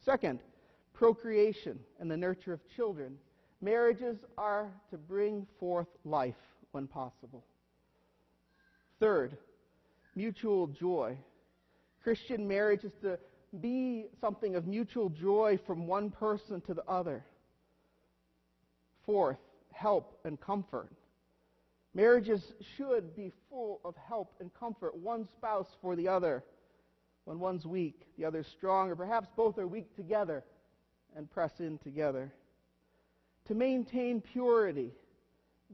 Second, 0.04 0.40
procreation 0.94 1.78
and 1.98 2.10
the 2.10 2.16
nurture 2.16 2.52
of 2.52 2.60
children. 2.74 3.18
Marriages 3.60 4.16
are 4.38 4.70
to 4.90 4.96
bring 4.96 5.46
forth 5.58 5.88
life 6.04 6.34
when 6.72 6.86
possible. 6.86 7.44
Third, 8.98 9.36
mutual 10.14 10.66
joy. 10.66 11.16
Christian 12.02 12.48
marriage 12.48 12.84
is 12.84 12.92
to 13.02 13.18
be 13.60 14.06
something 14.20 14.54
of 14.54 14.66
mutual 14.66 15.10
joy 15.10 15.58
from 15.66 15.86
one 15.86 16.10
person 16.10 16.60
to 16.62 16.74
the 16.74 16.84
other. 16.88 17.24
Fourth, 19.04 19.38
help 19.72 20.18
and 20.24 20.40
comfort. 20.40 20.90
Marriages 21.94 22.52
should 22.76 23.16
be 23.16 23.32
full 23.50 23.80
of 23.84 23.94
help 23.96 24.34
and 24.40 24.52
comfort, 24.54 24.96
one 24.96 25.26
spouse 25.36 25.68
for 25.82 25.96
the 25.96 26.06
other. 26.06 26.44
When 27.24 27.38
one's 27.38 27.66
weak, 27.66 28.06
the 28.18 28.24
other's 28.24 28.46
strong, 28.48 28.90
or 28.90 28.96
perhaps 28.96 29.28
both 29.36 29.58
are 29.58 29.66
weak 29.66 29.94
together 29.94 30.44
and 31.16 31.30
press 31.30 31.52
in 31.60 31.78
together. 31.78 32.32
to 33.50 33.54
maintain 33.54 34.20
purity. 34.20 34.92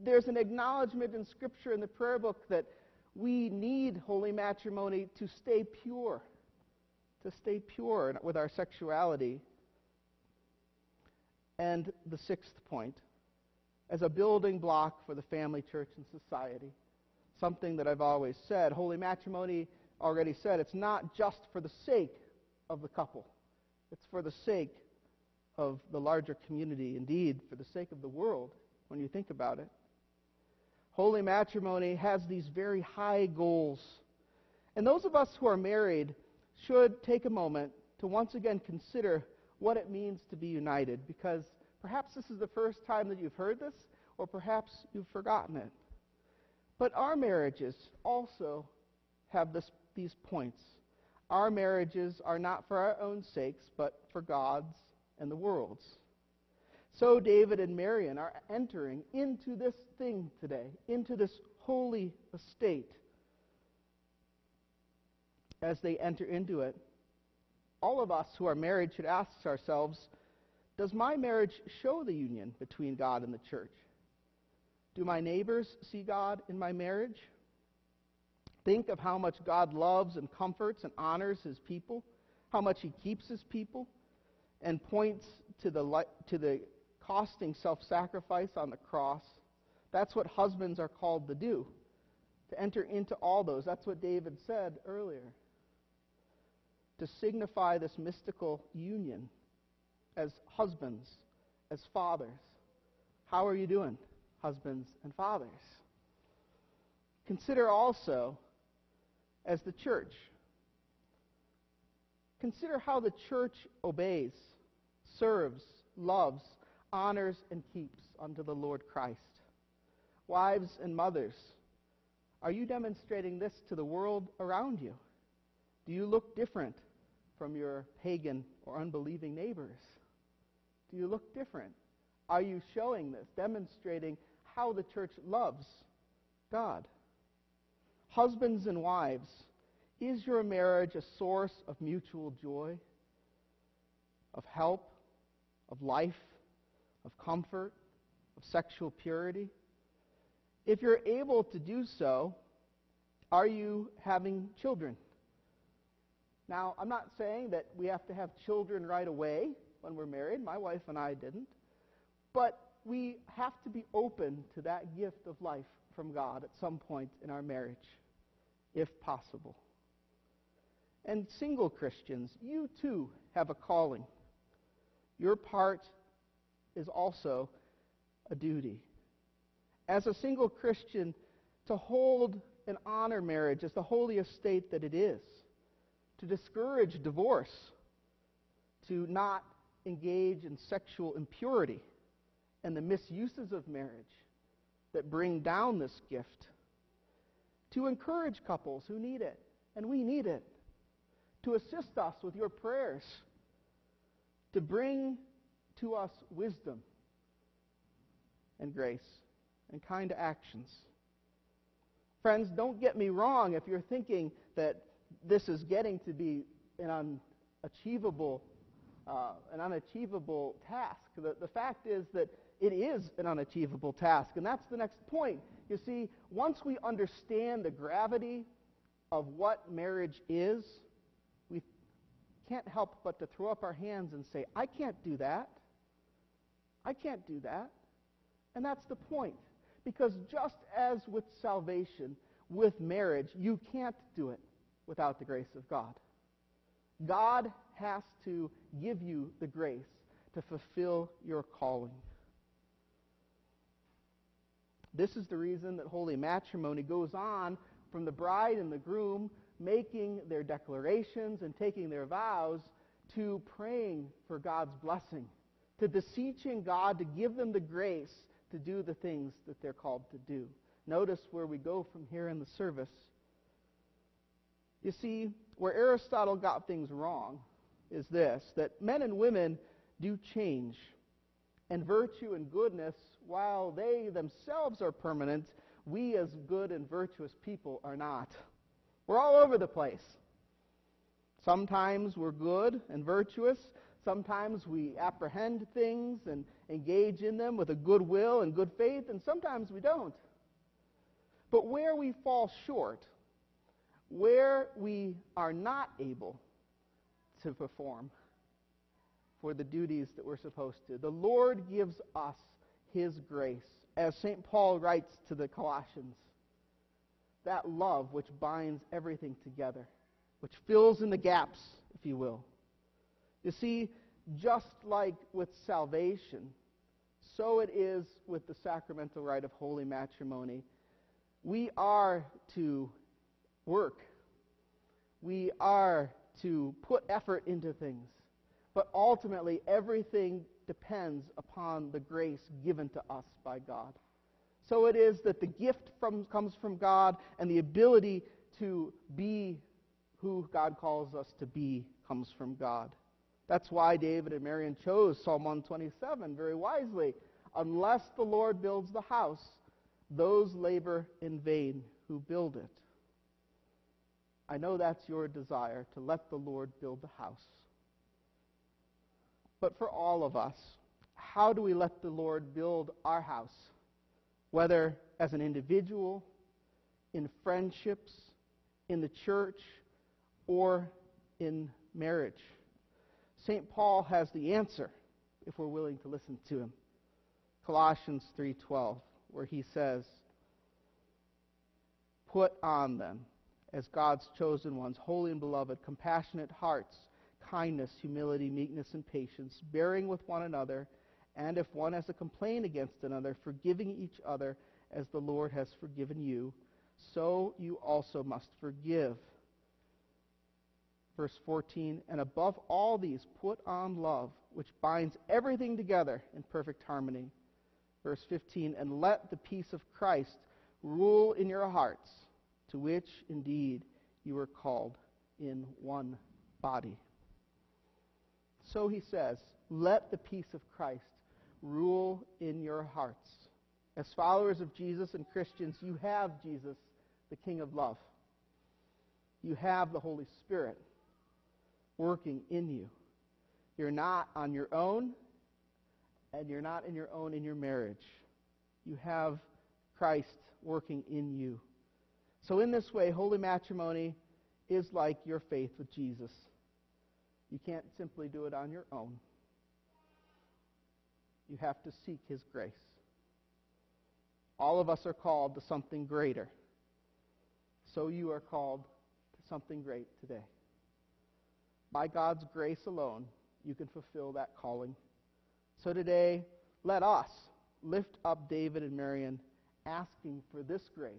There's 0.03 0.27
an 0.27 0.35
acknowledgement 0.35 1.13
in 1.13 1.25
Scripture 1.25 1.73
in 1.73 1.79
the 1.79 1.87
prayer 1.87 2.19
book 2.19 2.47
that 2.49 2.65
we 3.15 3.49
need 3.49 4.01
holy 4.05 4.31
matrimony 4.31 5.09
to 5.19 5.27
stay 5.27 5.63
pure, 5.83 6.21
to 7.23 7.31
stay 7.31 7.59
pure 7.59 8.15
with 8.23 8.37
our 8.37 8.49
sexuality. 8.49 9.41
And 11.59 11.91
the 12.05 12.17
sixth 12.17 12.53
point, 12.69 12.97
as 13.89 14.01
a 14.01 14.09
building 14.09 14.59
block 14.59 15.05
for 15.05 15.15
the 15.15 15.23
family, 15.23 15.63
church, 15.71 15.89
and 15.97 16.05
society, 16.11 16.73
something 17.39 17.77
that 17.77 17.87
I've 17.87 18.01
always 18.01 18.35
said, 18.47 18.71
holy 18.71 18.97
matrimony, 18.97 19.67
already 20.01 20.33
said, 20.43 20.59
it's 20.59 20.73
not 20.73 21.15
just 21.15 21.39
for 21.51 21.61
the 21.61 21.71
sake 21.85 22.13
of 22.69 22.81
the 22.81 22.87
couple, 22.87 23.25
it's 23.91 24.05
for 24.11 24.21
the 24.21 24.33
sake 24.45 24.75
of 25.57 25.79
the 25.91 25.99
larger 25.99 26.35
community, 26.45 26.95
indeed, 26.97 27.41
for 27.49 27.55
the 27.55 27.65
sake 27.73 27.91
of 27.91 28.01
the 28.01 28.07
world, 28.07 28.51
when 28.89 28.99
you 28.99 29.07
think 29.07 29.29
about 29.29 29.59
it. 29.59 29.67
Holy 30.91 31.21
matrimony 31.21 31.95
has 31.95 32.21
these 32.27 32.47
very 32.47 32.81
high 32.81 33.27
goals. 33.27 33.79
And 34.75 34.85
those 34.85 35.05
of 35.05 35.15
us 35.15 35.29
who 35.39 35.47
are 35.47 35.57
married 35.57 36.13
should 36.65 37.01
take 37.03 37.25
a 37.25 37.29
moment 37.29 37.71
to 37.99 38.07
once 38.07 38.35
again 38.35 38.59
consider 38.65 39.23
what 39.59 39.77
it 39.77 39.89
means 39.89 40.19
to 40.29 40.35
be 40.35 40.47
united, 40.47 41.07
because 41.07 41.43
perhaps 41.81 42.13
this 42.13 42.29
is 42.29 42.39
the 42.39 42.47
first 42.47 42.85
time 42.85 43.09
that 43.09 43.19
you've 43.19 43.35
heard 43.35 43.59
this, 43.59 43.73
or 44.17 44.27
perhaps 44.27 44.71
you've 44.93 45.07
forgotten 45.11 45.57
it. 45.57 45.71
But 46.79 46.91
our 46.95 47.15
marriages 47.15 47.75
also 48.03 48.67
have 49.29 49.53
this, 49.53 49.71
these 49.97 50.15
points. 50.23 50.61
Our 51.29 51.51
marriages 51.51 52.21
are 52.23 52.39
not 52.39 52.65
for 52.69 52.77
our 52.77 52.97
own 53.01 53.23
sakes, 53.35 53.65
but 53.75 53.99
for 54.13 54.21
God's 54.21 54.73
and 55.19 55.29
the 55.29 55.35
world's. 55.35 55.83
So 56.93 57.19
David 57.19 57.59
and 57.59 57.75
Marion 57.75 58.17
are 58.17 58.33
entering 58.49 59.03
into 59.13 59.57
this 59.57 59.75
thing 59.97 60.31
today, 60.39 60.67
into 60.87 61.17
this 61.17 61.31
holy 61.59 62.13
estate. 62.33 62.91
As 65.61 65.77
they 65.81 65.97
enter 65.97 66.23
into 66.23 66.61
it, 66.61 66.77
all 67.81 68.01
of 68.01 68.11
us 68.11 68.27
who 68.37 68.45
are 68.45 68.55
married 68.55 68.91
should 68.95 69.05
ask 69.05 69.29
ourselves 69.45 69.99
Does 70.77 70.93
my 70.93 71.17
marriage 71.17 71.53
show 71.81 72.03
the 72.03 72.13
union 72.13 72.53
between 72.59 72.95
God 72.95 73.23
and 73.23 73.33
the 73.33 73.39
church? 73.49 73.71
Do 74.95 75.03
my 75.03 75.19
neighbors 75.19 75.67
see 75.91 76.01
God 76.01 76.41
in 76.49 76.57
my 76.57 76.71
marriage? 76.71 77.17
Think 78.67 78.89
of 78.89 78.99
how 78.99 79.17
much 79.17 79.35
God 79.45 79.73
loves 79.73 80.17
and 80.17 80.27
comforts 80.29 80.83
and 80.83 80.91
honors 80.97 81.39
his 81.41 81.57
people, 81.57 82.03
how 82.51 82.59
much 82.59 82.81
he 82.81 82.91
keeps 83.01 83.25
his 83.29 83.41
people, 83.49 83.87
and 84.61 84.83
points 84.83 85.25
to 85.61 85.71
the, 85.71 86.05
to 86.27 86.37
the 86.37 86.59
costing 86.99 87.55
self 87.63 87.79
sacrifice 87.87 88.49
on 88.57 88.69
the 88.69 88.75
cross. 88.75 89.23
That's 89.93 90.17
what 90.17 90.27
husbands 90.27 90.81
are 90.81 90.89
called 90.89 91.29
to 91.29 91.33
do, 91.33 91.65
to 92.49 92.61
enter 92.61 92.83
into 92.83 93.15
all 93.15 93.41
those. 93.45 93.63
That's 93.63 93.87
what 93.87 94.01
David 94.01 94.35
said 94.45 94.73
earlier. 94.85 95.23
To 96.99 97.07
signify 97.21 97.77
this 97.77 97.93
mystical 97.97 98.65
union 98.73 99.29
as 100.17 100.31
husbands, 100.57 101.07
as 101.71 101.79
fathers. 101.93 102.27
How 103.31 103.47
are 103.47 103.55
you 103.55 103.65
doing, 103.65 103.97
husbands 104.43 104.89
and 105.05 105.15
fathers? 105.15 105.47
Consider 107.27 107.69
also 107.69 108.37
as 109.47 109.61
the 109.61 109.71
church. 109.71 110.13
Consider 112.39 112.77
how 112.77 112.99
the 112.99 113.13
church 113.29 113.55
obeys, 113.83 114.33
serves, 115.17 115.63
loves, 115.95 116.43
honors, 116.93 117.37
and 117.49 117.63
keeps 117.73 118.01
unto 118.19 118.43
the 118.43 118.53
Lord 118.53 118.83
Christ. 118.91 119.19
Wives 120.27 120.77
and 120.83 120.95
mothers, 120.95 121.33
are 122.43 122.51
you 122.51 122.65
demonstrating 122.65 123.39
this 123.39 123.53
to 123.69 123.75
the 123.75 123.83
world 123.83 124.27
around 124.39 124.79
you? 124.79 124.93
Do 125.87 125.93
you 125.93 126.05
look 126.05 126.35
different 126.35 126.75
from 127.39 127.55
your 127.55 127.85
pagan 128.03 128.43
or 128.65 128.79
unbelieving 128.79 129.33
neighbors? 129.33 129.79
Do 130.91 130.97
you 130.97 131.07
look 131.07 131.33
different? 131.33 131.71
Are 132.29 132.41
you 132.41 132.61
showing 132.75 133.11
this, 133.11 133.27
demonstrating 133.35 134.17
how 134.55 134.73
the 134.73 134.83
church 134.93 135.13
loves 135.25 135.65
God? 136.51 136.85
Husbands 138.17 138.65
and 138.65 138.81
wives, 138.81 139.29
is 140.01 140.25
your 140.25 140.41
marriage 140.41 140.95
a 140.95 141.03
source 141.19 141.53
of 141.67 141.79
mutual 141.79 142.33
joy, 142.41 142.75
of 144.33 144.43
help, 144.51 144.89
of 145.69 145.83
life, 145.83 146.15
of 147.05 147.15
comfort, 147.23 147.73
of 148.35 148.43
sexual 148.43 148.89
purity? 148.89 149.49
If 150.65 150.81
you're 150.81 151.01
able 151.05 151.43
to 151.43 151.59
do 151.59 151.85
so, 151.99 152.33
are 153.31 153.45
you 153.45 153.91
having 154.03 154.49
children? 154.59 154.97
Now, 156.49 156.73
I'm 156.79 156.89
not 156.89 157.11
saying 157.19 157.51
that 157.51 157.67
we 157.75 157.85
have 157.85 158.03
to 158.07 158.15
have 158.15 158.31
children 158.47 158.83
right 158.83 159.07
away 159.07 159.49
when 159.81 159.95
we're 159.95 160.07
married. 160.07 160.43
My 160.43 160.57
wife 160.57 160.81
and 160.87 160.97
I 160.97 161.13
didn't. 161.13 161.47
But 162.33 162.57
we 162.83 163.17
have 163.35 163.53
to 163.63 163.69
be 163.69 163.85
open 163.93 164.43
to 164.55 164.63
that 164.63 164.97
gift 164.97 165.27
of 165.27 165.39
life 165.39 165.65
from 165.95 166.13
God 166.13 166.43
at 166.43 166.49
some 166.59 166.79
point 166.79 167.11
in 167.23 167.29
our 167.29 167.43
marriage, 167.43 167.75
if 168.77 168.87
possible. 169.01 169.57
And 171.03 171.27
single 171.39 171.69
Christians, 171.69 172.29
you 172.41 172.69
too 172.79 173.09
have 173.33 173.49
a 173.49 173.55
calling. 173.55 174.03
Your 175.17 175.35
part 175.35 175.81
is 176.75 176.87
also 176.87 177.49
a 178.29 178.35
duty. 178.35 178.79
As 179.89 180.05
a 180.05 180.13
single 180.13 180.47
Christian, 180.47 181.13
to 181.65 181.75
hold 181.75 182.39
and 182.67 182.77
honor 182.85 183.21
marriage 183.21 183.63
as 183.63 183.71
the 183.71 183.81
holy 183.81 184.19
estate 184.19 184.69
that 184.71 184.83
it 184.83 184.93
is, 184.93 185.21
to 186.19 186.25
discourage 186.25 187.01
divorce, 187.01 187.55
to 188.87 189.07
not 189.07 189.43
engage 189.85 190.43
in 190.43 190.57
sexual 190.69 191.15
impurity 191.15 191.81
and 192.63 192.75
the 192.75 192.81
misuses 192.81 193.53
of 193.53 193.67
marriage 193.67 194.05
that 194.93 195.09
bring 195.09 195.39
down 195.39 195.79
this 195.79 196.01
gift, 196.09 196.47
to 197.71 197.87
encourage 197.87 198.43
couples 198.45 198.83
who 198.87 198.99
need 198.99 199.21
it, 199.21 199.39
and 199.75 199.85
we 199.85 200.03
need 200.03 200.25
it, 200.25 200.43
to 201.43 201.55
assist 201.55 201.97
us 201.97 202.15
with 202.23 202.35
your 202.35 202.49
prayers, 202.49 203.03
to 204.53 204.61
bring 204.61 205.17
to 205.79 205.93
us 205.93 206.11
wisdom 206.31 206.81
and 208.59 208.73
grace 208.73 209.19
and 209.71 209.81
kind 209.81 210.13
actions. 210.17 210.69
Friends, 212.21 212.49
don't 212.49 212.79
get 212.81 212.97
me 212.97 213.09
wrong 213.09 213.53
if 213.53 213.63
you're 213.67 213.81
thinking 213.81 214.31
that 214.55 214.83
this 215.23 215.47
is 215.47 215.63
getting 215.63 215.99
to 215.99 216.13
be 216.13 216.45
an 216.79 217.15
unachievable, 217.63 218.43
uh, 219.07 219.33
an 219.53 219.61
unachievable 219.61 220.55
task. 220.67 220.99
The, 221.15 221.35
the 221.39 221.47
fact 221.47 221.85
is 221.85 222.05
that 222.13 222.29
it 222.59 222.73
is 222.73 223.11
an 223.17 223.27
unachievable 223.27 223.93
task, 223.93 224.31
and 224.35 224.45
that's 224.45 224.63
the 224.71 224.77
next 224.77 225.05
point. 225.07 225.39
You 225.69 225.77
see, 225.85 226.09
once 226.31 226.63
we 226.63 226.77
understand 226.83 227.63
the 227.63 227.71
gravity 227.71 228.45
of 229.11 229.27
what 229.27 229.71
marriage 229.71 230.21
is, 230.29 230.63
we 231.49 231.61
can't 232.47 232.67
help 232.67 232.97
but 233.03 233.19
to 233.19 233.27
throw 233.27 233.51
up 233.51 233.63
our 233.63 233.73
hands 233.73 234.13
and 234.13 234.25
say, 234.25 234.45
I 234.55 234.65
can't 234.65 234.95
do 235.03 235.17
that. 235.17 235.49
I 236.85 236.93
can't 236.93 237.25
do 237.27 237.39
that. 237.41 237.69
And 238.55 238.63
that's 238.63 238.83
the 238.85 238.95
point. 238.95 239.35
Because 239.83 240.13
just 240.31 240.55
as 240.75 240.99
with 241.07 241.23
salvation, 241.41 242.15
with 242.49 242.79
marriage, 242.79 243.29
you 243.37 243.59
can't 243.71 243.95
do 244.15 244.29
it 244.29 244.39
without 244.85 245.19
the 245.19 245.25
grace 245.25 245.55
of 245.55 245.67
God. 245.69 245.93
God 247.05 247.51
has 247.75 248.03
to 248.25 248.49
give 248.81 249.01
you 249.01 249.29
the 249.39 249.47
grace 249.47 249.85
to 250.33 250.41
fulfill 250.41 251.11
your 251.25 251.43
calling. 251.43 251.91
This 254.97 255.15
is 255.15 255.27
the 255.27 255.37
reason 255.37 255.77
that 255.77 255.87
holy 255.87 256.15
matrimony 256.15 256.81
goes 256.81 257.13
on 257.13 257.57
from 257.91 258.03
the 258.03 258.11
bride 258.11 258.57
and 258.57 258.71
the 258.71 258.77
groom 258.77 259.29
making 259.59 260.21
their 260.27 260.43
declarations 260.43 261.41
and 261.41 261.55
taking 261.55 261.89
their 261.89 262.05
vows 262.05 262.59
to 263.15 263.41
praying 263.55 264.09
for 264.27 264.39
God's 264.39 264.75
blessing 264.81 265.27
to 265.79 265.87
beseeching 265.87 266.63
God 266.63 266.97
to 266.97 267.05
give 267.05 267.35
them 267.35 267.51
the 267.51 267.59
grace 267.59 268.13
to 268.51 268.57
do 268.57 268.81
the 268.81 268.93
things 268.95 269.33
that 269.47 269.61
they're 269.61 269.73
called 269.73 270.03
to 270.11 270.17
do. 270.17 270.47
Notice 270.87 271.19
where 271.31 271.45
we 271.45 271.57
go 271.57 271.85
from 271.91 272.05
here 272.09 272.29
in 272.29 272.39
the 272.39 272.45
service. 272.57 272.89
You 274.81 274.91
see, 274.91 275.31
where 275.55 275.73
Aristotle 275.73 276.35
got 276.35 276.65
things 276.67 276.91
wrong 276.91 277.39
is 277.91 278.05
this 278.07 278.43
that 278.55 278.81
men 278.81 279.01
and 279.01 279.17
women 279.17 279.57
do 279.99 280.17
change. 280.33 280.77
And 281.69 281.85
virtue 281.85 282.33
and 282.33 282.49
goodness, 282.51 282.95
while 283.25 283.71
they 283.71 284.09
themselves 284.09 284.81
are 284.81 284.91
permanent, 284.91 285.49
we 285.85 286.15
as 286.17 286.29
good 286.47 286.71
and 286.71 286.89
virtuous 286.89 287.33
people 287.43 287.81
are 287.83 287.97
not. 287.97 288.31
We're 289.05 289.19
all 289.19 289.35
over 289.35 289.57
the 289.57 289.67
place. 289.67 290.17
Sometimes 291.43 292.17
we're 292.17 292.31
good 292.31 292.81
and 292.89 293.05
virtuous, 293.05 293.57
Sometimes 294.07 294.65
we 294.65 294.93
apprehend 294.97 295.67
things 295.73 296.27
and 296.27 296.45
engage 296.69 297.23
in 297.23 297.35
them 297.35 297.57
with 297.57 297.71
a 297.71 297.75
good 297.75 298.01
will 298.01 298.39
and 298.39 298.55
good 298.55 298.71
faith, 298.77 299.09
and 299.09 299.21
sometimes 299.21 299.69
we 299.69 299.81
don't. 299.81 300.13
But 301.51 301.67
where 301.67 301.93
we 301.93 302.13
fall 302.23 302.49
short, 302.65 303.05
where 304.07 304.69
we 304.77 305.17
are 305.35 305.51
not 305.51 305.89
able 305.99 306.39
to 307.43 307.53
perform 307.53 308.09
for 309.47 309.53
the 309.53 309.63
duties 309.63 310.09
that 310.17 310.25
we're 310.25 310.35
supposed 310.35 310.85
to, 310.85 310.97
the 310.97 311.09
Lord 311.09 311.63
gives 311.71 311.95
us 312.13 312.35
His 312.93 313.13
grace. 313.29 313.63
As 313.95 314.13
St. 314.17 314.43
Paul 314.43 314.77
writes 314.77 315.15
to 315.29 315.35
the 315.35 315.47
Colossians, 315.47 316.17
that 317.45 317.65
love 317.65 318.11
which 318.11 318.25
binds 318.41 318.83
everything 318.91 319.37
together, 319.45 319.87
which 320.41 320.51
fills 320.67 321.01
in 321.01 321.09
the 321.09 321.15
gaps, 321.15 321.59
if 321.95 322.05
you 322.05 322.17
will. 322.17 322.43
You 323.45 323.51
see, 323.51 323.87
just 324.35 324.67
like 324.83 325.15
with 325.31 325.47
salvation, 325.65 326.49
so 327.37 327.61
it 327.61 327.69
is 327.73 328.05
with 328.27 328.45
the 328.47 328.55
sacramental 328.63 329.21
rite 329.21 329.45
of 329.45 329.51
holy 329.53 329.85
matrimony. 329.85 330.61
We 331.43 331.69
are 331.77 332.25
to 332.55 332.91
work. 333.65 333.99
We 335.21 335.51
are 335.61 336.09
to 336.41 336.75
put 336.81 337.05
effort 337.07 337.43
into 337.47 337.71
things. 337.71 338.09
But 338.77 338.89
ultimately, 338.93 339.59
everything 339.67 340.45
depends 340.67 341.31
upon 341.39 341.89
the 341.91 341.99
grace 341.99 342.51
given 342.63 342.89
to 342.89 343.01
us 343.09 343.25
by 343.43 343.57
God. 343.57 343.95
So 344.69 344.85
it 344.85 344.95
is 344.95 345.21
that 345.21 345.39
the 345.39 345.47
gift 345.47 345.89
from, 345.99 346.25
comes 346.25 346.53
from 346.61 346.77
God, 346.77 347.15
and 347.39 347.49
the 347.49 347.57
ability 347.57 348.21
to 348.59 348.93
be 349.15 349.57
who 350.21 350.47
God 350.53 350.75
calls 350.79 351.15
us 351.15 351.33
to 351.39 351.47
be 351.47 351.87
comes 352.07 352.31
from 352.37 352.53
God. 352.53 352.91
That's 353.47 353.71
why 353.71 353.97
David 353.97 354.31
and 354.31 354.43
Marion 354.43 354.77
chose 354.85 355.23
Psalm 355.23 355.43
127 355.43 356.35
very 356.35 356.53
wisely. 356.53 357.15
Unless 357.55 358.03
the 358.15 358.21
Lord 358.21 358.61
builds 358.61 358.91
the 358.91 359.01
house, 359.01 359.53
those 360.11 360.53
labor 360.53 361.07
in 361.23 361.39
vain 361.39 361.81
who 362.07 362.19
build 362.19 362.57
it. 362.57 362.69
I 364.47 364.59
know 364.59 364.77
that's 364.77 365.09
your 365.09 365.27
desire 365.27 365.87
to 365.95 365.99
let 365.99 366.29
the 366.29 366.35
Lord 366.35 366.71
build 366.79 367.01
the 367.01 367.09
house. 367.17 367.41
But 369.59 369.77
for 369.77 369.89
all 369.89 370.23
of 370.23 370.35
us, 370.35 370.55
how 371.15 371.53
do 371.53 371.61
we 371.61 371.73
let 371.73 372.01
the 372.01 372.09
Lord 372.09 372.53
build 372.53 372.91
our 373.03 373.21
house? 373.21 373.53
Whether 374.51 374.97
as 375.19 375.33
an 375.33 375.41
individual, 375.41 376.23
in 377.13 377.29
friendships, 377.43 378.11
in 378.89 379.01
the 379.01 379.09
church, 379.25 379.59
or 380.45 380.89
in 381.39 381.69
marriage. 381.93 382.43
St. 383.45 383.69
Paul 383.69 384.03
has 384.03 384.29
the 384.31 384.53
answer 384.53 384.89
if 385.45 385.57
we're 385.57 385.67
willing 385.67 385.97
to 385.99 386.07
listen 386.07 386.37
to 386.49 386.59
him. 386.59 386.73
Colossians 387.65 388.23
3:12 388.37 389.01
where 389.31 389.45
he 389.45 389.61
says, 389.73 390.05
"Put 392.27 392.53
on 392.63 392.97
them 392.97 393.25
as 393.73 393.87
God's 393.87 394.27
chosen 394.37 394.75
ones, 394.77 394.97
holy 394.97 395.31
and 395.31 395.39
beloved, 395.39 395.81
compassionate 395.83 396.51
hearts, 396.51 396.95
kindness, 397.49 397.91
humility, 398.01 398.49
meekness, 398.49 398.93
and 398.93 399.05
patience, 399.05 399.61
bearing 399.71 400.07
with 400.07 400.27
one 400.27 400.43
another, 400.43 400.87
and 401.35 401.57
if 401.57 401.67
one 401.73 401.93
has 401.93 402.09
a 402.09 402.13
complaint 402.13 402.65
against 402.65 403.03
another, 403.03 403.35
forgiving 403.43 403.95
each 403.95 404.19
other 404.25 404.57
as 404.91 405.07
the 405.09 405.19
Lord 405.19 405.51
has 405.51 405.67
forgiven 405.79 406.23
you, 406.23 406.53
so 407.13 407.53
you 407.57 407.75
also 407.75 408.23
must 408.23 408.49
forgive." 408.59 409.17
Verse 411.15 411.37
14, 411.45 412.03
and 412.09 412.21
above 412.21 412.59
all 412.67 412.97
these, 412.97 413.25
put 413.41 413.59
on 413.65 413.97
love, 413.97 414.31
which 414.53 414.73
binds 414.81 415.17
everything 415.29 415.75
together 415.77 416.23
in 416.35 416.43
perfect 416.43 416.83
harmony. 416.83 417.31
Verse 418.03 418.23
15, 418.29 418.75
and 418.75 419.01
let 419.01 419.29
the 419.29 419.37
peace 419.37 419.73
of 419.73 419.81
Christ 419.93 420.37
rule 420.83 421.33
in 421.33 421.49
your 421.49 421.67
hearts, 421.67 422.27
to 422.69 422.79
which 422.79 423.25
indeed 423.29 423.83
you 424.23 424.35
were 424.35 424.47
called 424.47 424.97
in 425.39 425.65
one 425.81 426.17
body. 426.61 426.97
So 428.73 428.87
he 428.87 429.01
says, 429.11 429.37
let 429.69 430.11
the 430.11 430.17
peace 430.17 430.53
of 430.53 430.61
Christ 430.75 431.03
rule 431.61 432.25
in 432.39 432.61
your 432.61 432.83
hearts. 432.83 433.29
As 433.95 434.05
followers 434.15 434.61
of 434.61 434.73
Jesus 434.75 435.13
and 435.13 435.25
Christians, 435.33 435.75
you 435.81 435.97
have 436.01 436.31
Jesus, 436.43 436.77
the 437.29 437.35
King 437.37 437.61
of 437.61 437.73
love. 437.73 437.97
You 439.43 439.55
have 439.55 439.91
the 439.91 439.99
Holy 439.99 440.25
Spirit 440.45 440.77
working 441.97 442.41
in 442.49 442.69
you. 442.69 442.89
You're 443.77 443.91
not 443.91 444.29
on 444.35 444.53
your 444.53 444.73
own, 444.73 445.11
and 446.33 446.49
you're 446.49 446.61
not 446.61 446.85
in 446.85 446.95
your 446.95 447.09
own 447.13 447.33
in 447.33 447.43
your 447.43 447.55
marriage. 447.55 448.03
You 448.85 448.97
have 449.03 449.39
Christ 449.97 450.27
working 450.61 451.03
in 451.09 451.37
you. 451.37 451.59
So, 452.47 452.59
in 452.59 452.71
this 452.71 452.93
way, 452.93 453.11
holy 453.11 453.37
matrimony 453.37 454.15
is 454.69 454.85
like 454.93 455.17
your 455.25 455.41
faith 455.49 455.71
with 455.77 455.91
Jesus. 455.93 456.31
You 457.51 457.59
can't 457.65 457.85
simply 457.97 458.27
do 458.27 458.45
it 458.45 458.53
on 458.53 458.71
your 458.71 458.85
own. 458.91 459.19
You 461.49 461.57
have 461.61 461.81
to 461.83 461.91
seek 462.05 462.19
His 462.27 462.41
grace. 462.51 462.71
All 464.59 464.79
of 464.79 464.89
us 464.89 465.05
are 465.05 465.13
called 465.13 465.55
to 465.55 465.61
something 465.61 466.05
greater. 466.05 466.49
So 467.93 468.09
you 468.09 468.31
are 468.31 468.41
called 468.41 468.83
to 468.83 469.47
something 469.47 469.81
great 469.81 470.07
today. 470.19 470.43
By 471.91 472.07
God's 472.07 472.43
grace 472.53 472.85
alone, 472.85 473.25
you 473.63 473.75
can 473.75 473.87
fulfill 473.87 474.33
that 474.33 474.49
calling. 474.59 474.95
So 475.83 475.93
today, 475.93 476.43
let 476.83 477.03
us 477.03 477.29
lift 477.81 478.17
up 478.25 478.49
David 478.49 478.83
and 478.83 478.91
Marion, 478.91 479.39
asking 479.85 480.41
for 480.51 480.63
this 480.63 480.81
grace, 480.95 481.13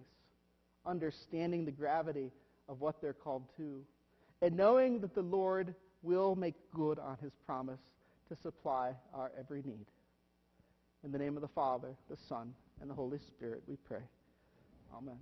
understanding 0.85 1.65
the 1.65 1.71
gravity 1.71 2.31
of 2.67 2.81
what 2.81 3.01
they're 3.01 3.13
called 3.13 3.43
to, 3.57 3.83
and 4.41 4.55
knowing 4.55 4.99
that 4.99 5.15
the 5.15 5.21
Lord 5.21 5.73
will 6.01 6.35
make 6.35 6.55
good 6.73 6.99
on 6.99 7.17
his 7.21 7.33
promise 7.45 7.81
to 8.29 8.35
supply 8.35 8.93
our 9.13 9.31
every 9.37 9.61
need. 9.63 9.85
In 11.03 11.11
the 11.11 11.17
name 11.17 11.35
of 11.35 11.41
the 11.41 11.47
Father, 11.47 11.89
the 12.09 12.17
Son, 12.27 12.53
and 12.81 12.89
the 12.89 12.93
Holy 12.93 13.19
Spirit, 13.19 13.63
we 13.67 13.75
pray. 13.87 14.03
Amen. 14.95 15.17